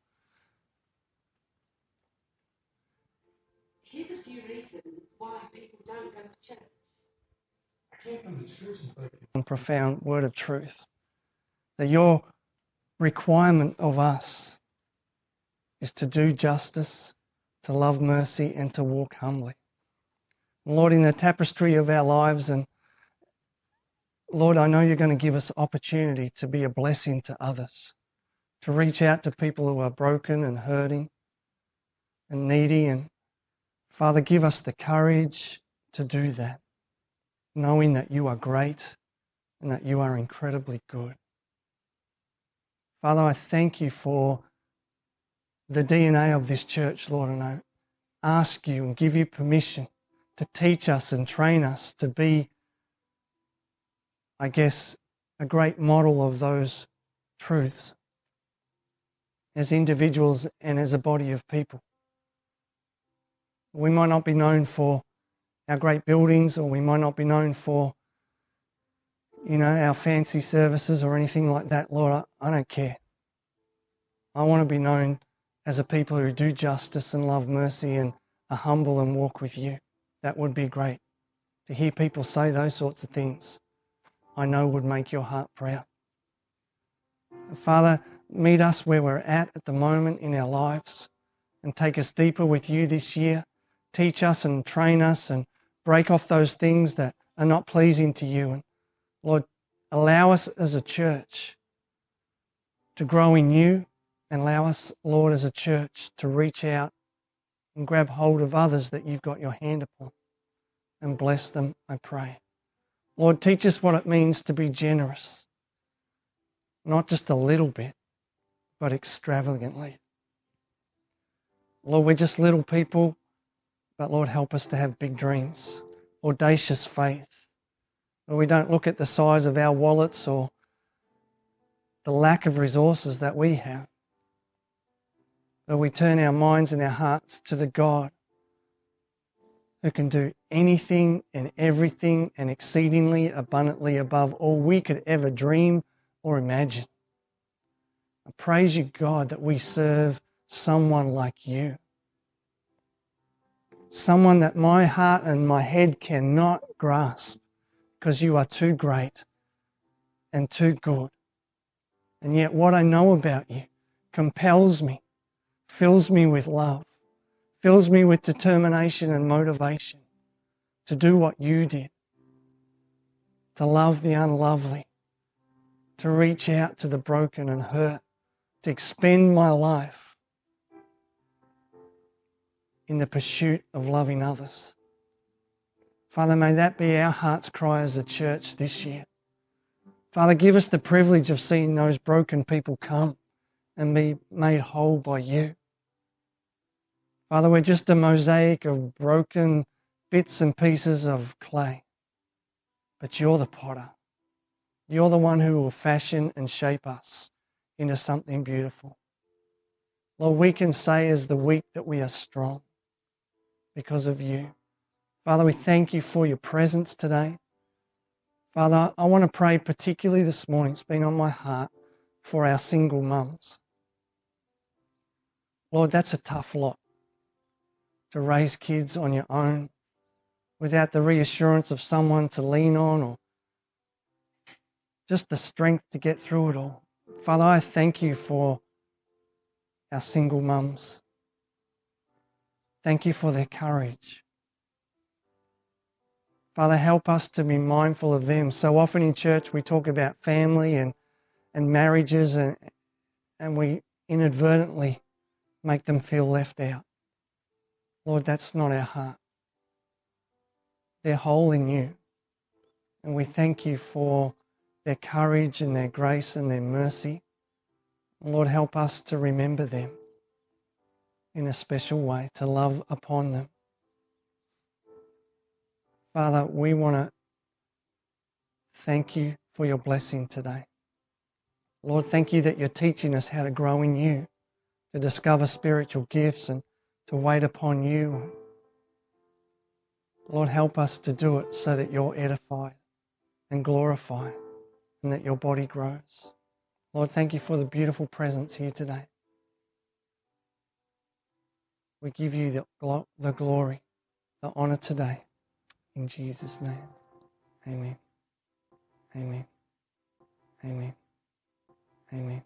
And 9.34 9.46
profound 9.46 10.02
word 10.02 10.24
of 10.24 10.34
truth. 10.34 10.84
That 11.78 11.88
your 11.88 12.22
requirement 12.98 13.76
of 13.78 13.98
us 13.98 14.56
is 15.80 15.92
to 15.92 16.06
do 16.06 16.32
justice, 16.32 17.12
to 17.64 17.72
love 17.72 18.00
mercy, 18.00 18.52
and 18.54 18.72
to 18.74 18.84
walk 18.84 19.14
humbly. 19.14 19.54
Lord, 20.64 20.92
in 20.92 21.02
the 21.02 21.12
tapestry 21.12 21.74
of 21.74 21.90
our 21.90 22.02
lives 22.02 22.50
and 22.50 22.66
Lord, 24.32 24.56
I 24.56 24.66
know 24.66 24.80
you're 24.80 24.96
going 24.96 25.16
to 25.16 25.22
give 25.22 25.36
us 25.36 25.52
opportunity 25.56 26.30
to 26.36 26.48
be 26.48 26.64
a 26.64 26.68
blessing 26.68 27.22
to 27.22 27.36
others, 27.40 27.94
to 28.62 28.72
reach 28.72 29.00
out 29.00 29.22
to 29.22 29.30
people 29.30 29.68
who 29.68 29.78
are 29.78 29.90
broken 29.90 30.42
and 30.42 30.58
hurting 30.58 31.08
and 32.30 32.48
needy. 32.48 32.86
And 32.86 33.06
Father, 33.90 34.20
give 34.20 34.42
us 34.42 34.62
the 34.62 34.72
courage 34.72 35.60
to 35.92 36.02
do 36.02 36.32
that, 36.32 36.60
knowing 37.56 37.94
that 37.94 38.10
you 38.12 38.28
are 38.28 38.36
great 38.36 38.96
and 39.62 39.72
that 39.72 39.84
you 39.84 40.00
are 40.00 40.18
incredibly 40.18 40.82
good. 40.88 41.14
Father, 43.02 43.22
I 43.22 43.34
thank 43.34 43.80
you 43.80 43.90
for 43.90 44.40
the 45.68 45.84
DNA 45.84 46.36
of 46.36 46.48
this 46.48 46.64
church, 46.64 47.10
Lord, 47.10 47.30
and 47.30 47.42
I 47.42 47.60
ask 48.22 48.68
you 48.68 48.84
and 48.84 48.96
give 48.96 49.16
you 49.16 49.26
permission 49.26 49.88
to 50.38 50.46
teach 50.54 50.88
us 50.88 51.12
and 51.12 51.26
train 51.28 51.64
us 51.64 51.94
to 51.94 52.08
be 52.08 52.48
I 54.38 54.48
guess, 54.48 54.96
a 55.40 55.46
great 55.46 55.78
model 55.78 56.26
of 56.26 56.38
those 56.38 56.86
truths 57.38 57.94
as 59.56 59.72
individuals 59.72 60.46
and 60.60 60.78
as 60.78 60.92
a 60.92 60.98
body 60.98 61.32
of 61.32 61.46
people. 61.48 61.80
We 63.72 63.90
might 63.90 64.08
not 64.10 64.24
be 64.24 64.34
known 64.34 64.66
for 64.66 65.02
our 65.68 65.76
great 65.78 66.04
buildings 66.04 66.58
or 66.58 66.68
we 66.68 66.80
might 66.80 67.00
not 67.00 67.16
be 67.16 67.24
known 67.24 67.52
for 67.54 67.94
you 69.48 69.58
know 69.58 69.66
our 69.66 69.94
fancy 69.94 70.40
services 70.40 71.04
or 71.04 71.16
anything 71.16 71.50
like 71.50 71.68
that 71.70 71.92
lord 71.92 72.12
I, 72.12 72.24
I 72.40 72.50
don't 72.50 72.68
care 72.68 72.96
i 74.34 74.42
want 74.42 74.60
to 74.60 74.72
be 74.74 74.78
known 74.78 75.18
as 75.66 75.78
a 75.78 75.84
people 75.84 76.18
who 76.18 76.32
do 76.32 76.52
justice 76.52 77.14
and 77.14 77.26
love 77.26 77.48
mercy 77.48 77.96
and 77.96 78.12
are 78.50 78.56
humble 78.56 79.00
and 79.00 79.16
walk 79.16 79.40
with 79.40 79.58
you 79.58 79.78
that 80.22 80.36
would 80.36 80.54
be 80.54 80.68
great 80.68 80.98
to 81.66 81.74
hear 81.74 81.90
people 81.90 82.24
say 82.24 82.50
those 82.50 82.74
sorts 82.74 83.04
of 83.04 83.10
things 83.10 83.58
I 84.36 84.44
know 84.44 84.66
would 84.66 84.84
make 84.84 85.12
your 85.12 85.22
heart 85.22 85.50
proud. 85.56 85.84
Father, 87.56 88.00
meet 88.28 88.60
us 88.60 88.84
where 88.84 89.02
we're 89.02 89.18
at 89.18 89.50
at 89.56 89.64
the 89.64 89.72
moment 89.72 90.20
in 90.20 90.34
our 90.34 90.48
lives 90.48 91.08
and 91.62 91.74
take 91.74 91.96
us 91.98 92.12
deeper 92.12 92.44
with 92.44 92.68
you 92.68 92.86
this 92.86 93.16
year. 93.16 93.44
Teach 93.94 94.22
us 94.22 94.44
and 94.44 94.64
train 94.66 95.00
us 95.00 95.30
and 95.30 95.46
break 95.86 96.10
off 96.10 96.28
those 96.28 96.56
things 96.56 96.96
that 96.96 97.14
are 97.38 97.46
not 97.46 97.66
pleasing 97.66 98.12
to 98.14 98.26
you. 98.26 98.52
And 98.52 98.62
Lord, 99.22 99.44
allow 99.92 100.32
us 100.32 100.48
as 100.48 100.74
a 100.74 100.82
church 100.82 101.56
to 102.96 103.06
grow 103.06 103.36
in 103.36 103.50
you 103.50 103.86
and 104.30 104.42
allow 104.42 104.66
us, 104.66 104.92
Lord, 105.04 105.32
as 105.32 105.44
a 105.44 105.52
church 105.52 106.10
to 106.18 106.28
reach 106.28 106.64
out 106.64 106.90
and 107.76 107.86
grab 107.86 108.10
hold 108.10 108.42
of 108.42 108.54
others 108.54 108.90
that 108.90 109.06
you've 109.06 109.22
got 109.22 109.40
your 109.40 109.52
hand 109.52 109.84
upon 109.84 110.10
and 111.02 111.16
bless 111.16 111.50
them, 111.50 111.72
I 111.88 111.98
pray. 111.98 112.38
Lord, 113.16 113.40
teach 113.40 113.64
us 113.64 113.82
what 113.82 113.94
it 113.94 114.06
means 114.06 114.42
to 114.44 114.54
be 114.54 114.68
generous. 114.68 115.46
Not 116.84 117.06
just 117.06 117.30
a 117.30 117.34
little 117.36 117.68
bit, 117.68 117.94
but 118.80 118.92
extravagantly. 118.92 119.98
Lord, 121.84 122.06
we're 122.06 122.14
just 122.14 122.40
little 122.40 122.64
people, 122.64 123.16
but 123.98 124.10
Lord, 124.10 124.28
help 124.28 124.54
us 124.54 124.66
to 124.66 124.76
have 124.76 124.98
big 124.98 125.16
dreams, 125.16 125.82
audacious 126.22 126.86
faith. 126.86 127.26
Where 128.26 128.36
we 128.36 128.46
don't 128.46 128.70
look 128.70 128.86
at 128.86 128.98
the 128.98 129.06
size 129.06 129.46
of 129.46 129.56
our 129.56 129.72
wallets 129.72 130.26
or 130.28 130.50
the 132.04 132.12
lack 132.12 132.46
of 132.46 132.58
resources 132.58 133.20
that 133.20 133.36
we 133.36 133.54
have, 133.56 133.86
but 135.68 135.78
we 135.78 135.90
turn 135.90 136.18
our 136.18 136.32
minds 136.32 136.72
and 136.72 136.82
our 136.82 136.88
hearts 136.88 137.40
to 137.46 137.56
the 137.56 137.66
God 137.66 138.10
who 139.82 139.90
can 139.90 140.08
do 140.08 140.32
anything 140.50 141.22
and 141.34 141.52
everything 141.56 142.32
and 142.36 142.50
exceedingly 142.50 143.30
abundantly 143.30 143.98
above 143.98 144.34
all 144.34 144.58
we 144.58 144.80
could 144.80 145.02
ever 145.06 145.30
dream 145.30 145.82
or 146.22 146.38
imagine. 146.38 146.84
I 148.26 148.32
praise 148.36 148.76
you, 148.76 148.84
God, 148.84 149.28
that 149.28 149.40
we 149.40 149.58
serve 149.58 150.20
someone 150.48 151.10
like 151.10 151.46
you. 151.46 151.76
Someone 153.90 154.40
that 154.40 154.56
my 154.56 154.84
heart 154.84 155.24
and 155.24 155.46
my 155.46 155.62
head 155.62 156.00
cannot 156.00 156.62
grasp 156.78 157.38
because 157.98 158.22
you 158.22 158.36
are 158.36 158.44
too 158.44 158.74
great 158.74 159.24
and 160.32 160.50
too 160.50 160.74
good. 160.74 161.08
And 162.22 162.36
yet, 162.36 162.52
what 162.52 162.74
I 162.74 162.82
know 162.82 163.12
about 163.12 163.50
you 163.50 163.62
compels 164.12 164.82
me, 164.82 165.02
fills 165.68 166.10
me 166.10 166.26
with 166.26 166.46
love 166.46 166.84
fills 167.66 167.90
me 167.90 168.04
with 168.04 168.22
determination 168.22 169.12
and 169.12 169.26
motivation 169.26 169.98
to 170.86 170.94
do 170.94 171.16
what 171.16 171.34
you 171.40 171.66
did, 171.66 171.90
to 173.56 173.66
love 173.66 174.02
the 174.02 174.12
unlovely, 174.12 174.86
to 175.96 176.08
reach 176.08 176.48
out 176.48 176.78
to 176.78 176.86
the 176.86 176.98
broken 176.98 177.48
and 177.48 177.60
hurt, 177.60 178.00
to 178.62 178.70
expend 178.70 179.34
my 179.34 179.50
life 179.50 180.05
in 182.88 182.98
the 182.98 183.06
pursuit 183.06 183.64
of 183.74 183.88
loving 183.88 184.22
others. 184.22 184.72
Father, 186.10 186.36
may 186.36 186.54
that 186.54 186.78
be 186.78 186.96
our 186.96 187.10
heart's 187.10 187.50
cry 187.50 187.82
as 187.82 187.96
a 187.96 188.02
church 188.02 188.56
this 188.56 188.84
year. 188.84 189.04
Father, 190.12 190.34
give 190.34 190.56
us 190.56 190.68
the 190.68 190.78
privilege 190.78 191.30
of 191.30 191.40
seeing 191.40 191.74
those 191.74 191.98
broken 191.98 192.44
people 192.44 192.76
come 192.78 193.16
and 193.76 193.94
be 193.94 194.16
made 194.30 194.60
whole 194.60 194.98
by 194.98 195.18
you. 195.18 195.54
Father, 197.28 197.50
we're 197.50 197.60
just 197.60 197.90
a 197.90 197.94
mosaic 197.94 198.64
of 198.64 198.94
broken 198.94 199.66
bits 200.10 200.40
and 200.40 200.56
pieces 200.56 201.06
of 201.06 201.38
clay, 201.40 201.84
but 203.00 203.18
you're 203.20 203.36
the 203.36 203.46
potter. 203.46 203.90
You're 204.88 205.10
the 205.10 205.18
one 205.18 205.40
who 205.40 205.56
will 205.56 205.72
fashion 205.72 206.32
and 206.36 206.48
shape 206.48 206.86
us 206.86 207.30
into 207.78 207.96
something 207.96 208.44
beautiful. 208.44 208.96
Lord, 210.18 210.38
we 210.38 210.52
can 210.52 210.72
say 210.72 211.10
as 211.10 211.26
the 211.26 211.36
weak 211.36 211.64
that 211.74 211.86
we 211.86 212.00
are 212.00 212.08
strong 212.08 212.62
because 213.76 214.08
of 214.08 214.20
you. 214.20 214.50
Father, 215.24 215.44
we 215.44 215.52
thank 215.52 215.94
you 215.94 216.00
for 216.00 216.26
your 216.26 216.38
presence 216.38 216.96
today. 216.96 217.36
Father, 218.54 218.92
I 218.96 219.04
want 219.04 219.22
to 219.22 219.28
pray 219.28 219.58
particularly 219.58 220.24
this 220.24 220.48
morning, 220.48 220.72
it's 220.72 220.82
been 220.82 221.04
on 221.04 221.14
my 221.14 221.28
heart 221.28 221.70
for 222.24 222.46
our 222.46 222.56
single 222.58 223.02
mums. 223.02 223.58
Lord, 225.70 225.90
that's 225.90 226.14
a 226.14 226.18
tough 226.18 226.54
lot 226.54 226.78
to 228.12 228.20
raise 228.20 228.56
kids 228.56 228.96
on 228.96 229.12
your 229.12 229.26
own 229.28 229.68
without 230.58 230.90
the 230.90 231.02
reassurance 231.02 231.70
of 231.70 231.80
someone 231.80 232.30
to 232.30 232.40
lean 232.42 232.78
on 232.78 233.02
or 233.02 233.16
just 235.08 235.28
the 235.28 235.36
strength 235.36 235.84
to 235.90 235.98
get 235.98 236.18
through 236.18 236.50
it 236.50 236.56
all. 236.56 236.82
Father, 237.24 237.44
I 237.44 237.60
thank 237.60 238.00
you 238.00 238.14
for 238.14 238.58
our 239.92 240.00
single 240.00 240.40
mums. 240.40 241.02
Thank 242.86 243.04
you 243.04 243.12
for 243.12 243.32
their 243.32 243.46
courage. 243.46 244.22
Father, 246.54 246.76
help 246.76 247.08
us 247.08 247.26
to 247.30 247.42
be 247.42 247.58
mindful 247.58 248.14
of 248.14 248.26
them. 248.26 248.52
So 248.52 248.78
often 248.78 249.02
in 249.02 249.12
church 249.12 249.52
we 249.52 249.60
talk 249.60 249.88
about 249.88 250.22
family 250.22 250.76
and, 250.76 250.94
and 251.52 251.68
marriages 251.68 252.36
and, 252.36 252.56
and 253.40 253.56
we 253.56 253.82
inadvertently 254.08 255.00
make 255.64 255.84
them 255.84 255.98
feel 255.98 256.30
left 256.30 256.60
out. 256.60 256.84
Lord, 258.04 258.24
that's 258.24 258.54
not 258.54 258.70
our 258.70 258.78
heart. 258.78 259.16
They're 261.02 261.16
whole 261.16 261.50
in 261.50 261.66
you. 261.66 261.92
And 263.02 263.16
we 263.16 263.24
thank 263.24 263.66
you 263.66 263.78
for 263.78 264.32
their 264.84 264.94
courage 264.94 265.60
and 265.60 265.74
their 265.74 265.88
grace 265.88 266.36
and 266.36 266.48
their 266.48 266.60
mercy. 266.60 267.24
Lord, 268.22 268.46
help 268.46 268.76
us 268.76 269.02
to 269.02 269.18
remember 269.18 269.66
them 269.66 269.90
in 271.36 271.46
a 271.48 271.52
special 271.52 272.00
way, 272.00 272.30
to 272.34 272.46
love 272.46 272.82
upon 272.88 273.30
them. 273.30 273.48
Father, 276.14 276.46
we 276.46 276.72
want 276.72 276.96
to 276.96 277.12
thank 278.86 279.16
you 279.16 279.36
for 279.52 279.66
your 279.66 279.76
blessing 279.76 280.26
today. 280.28 280.64
Lord, 281.82 282.06
thank 282.06 282.32
you 282.32 282.40
that 282.42 282.58
you're 282.58 282.70
teaching 282.70 283.14
us 283.14 283.28
how 283.28 283.42
to 283.42 283.50
grow 283.50 283.82
in 283.82 283.94
you, 283.94 284.26
to 284.94 284.98
discover 284.98 285.46
spiritual 285.46 286.06
gifts 286.08 286.48
and 286.48 286.62
to 287.08 287.16
wait 287.16 287.44
upon 287.44 287.84
you. 287.84 288.32
Lord, 290.30 290.48
help 290.48 290.78
us 290.78 290.98
to 291.00 291.12
do 291.12 291.38
it 291.40 291.54
so 291.54 291.76
that 291.76 291.92
you're 291.92 292.14
edified 292.16 292.74
and 293.50 293.62
glorified 293.62 294.32
and 295.02 295.12
that 295.12 295.22
your 295.22 295.36
body 295.36 295.66
grows. 295.66 296.32
Lord, 296.94 297.10
thank 297.10 297.34
you 297.34 297.40
for 297.40 297.58
the 297.58 297.66
beautiful 297.66 298.06
presence 298.06 298.54
here 298.54 298.70
today. 298.70 299.06
We 302.02 302.12
give 302.12 302.34
you 302.34 302.50
the, 302.52 303.04
the 303.18 303.32
glory, 303.32 303.82
the 304.42 304.52
honor 304.56 304.76
today. 304.78 305.22
In 305.96 306.08
Jesus' 306.08 306.60
name. 306.60 306.78
Amen. 307.68 307.96
Amen. 309.16 309.46
Amen. 310.64 310.94
Amen. 312.14 312.42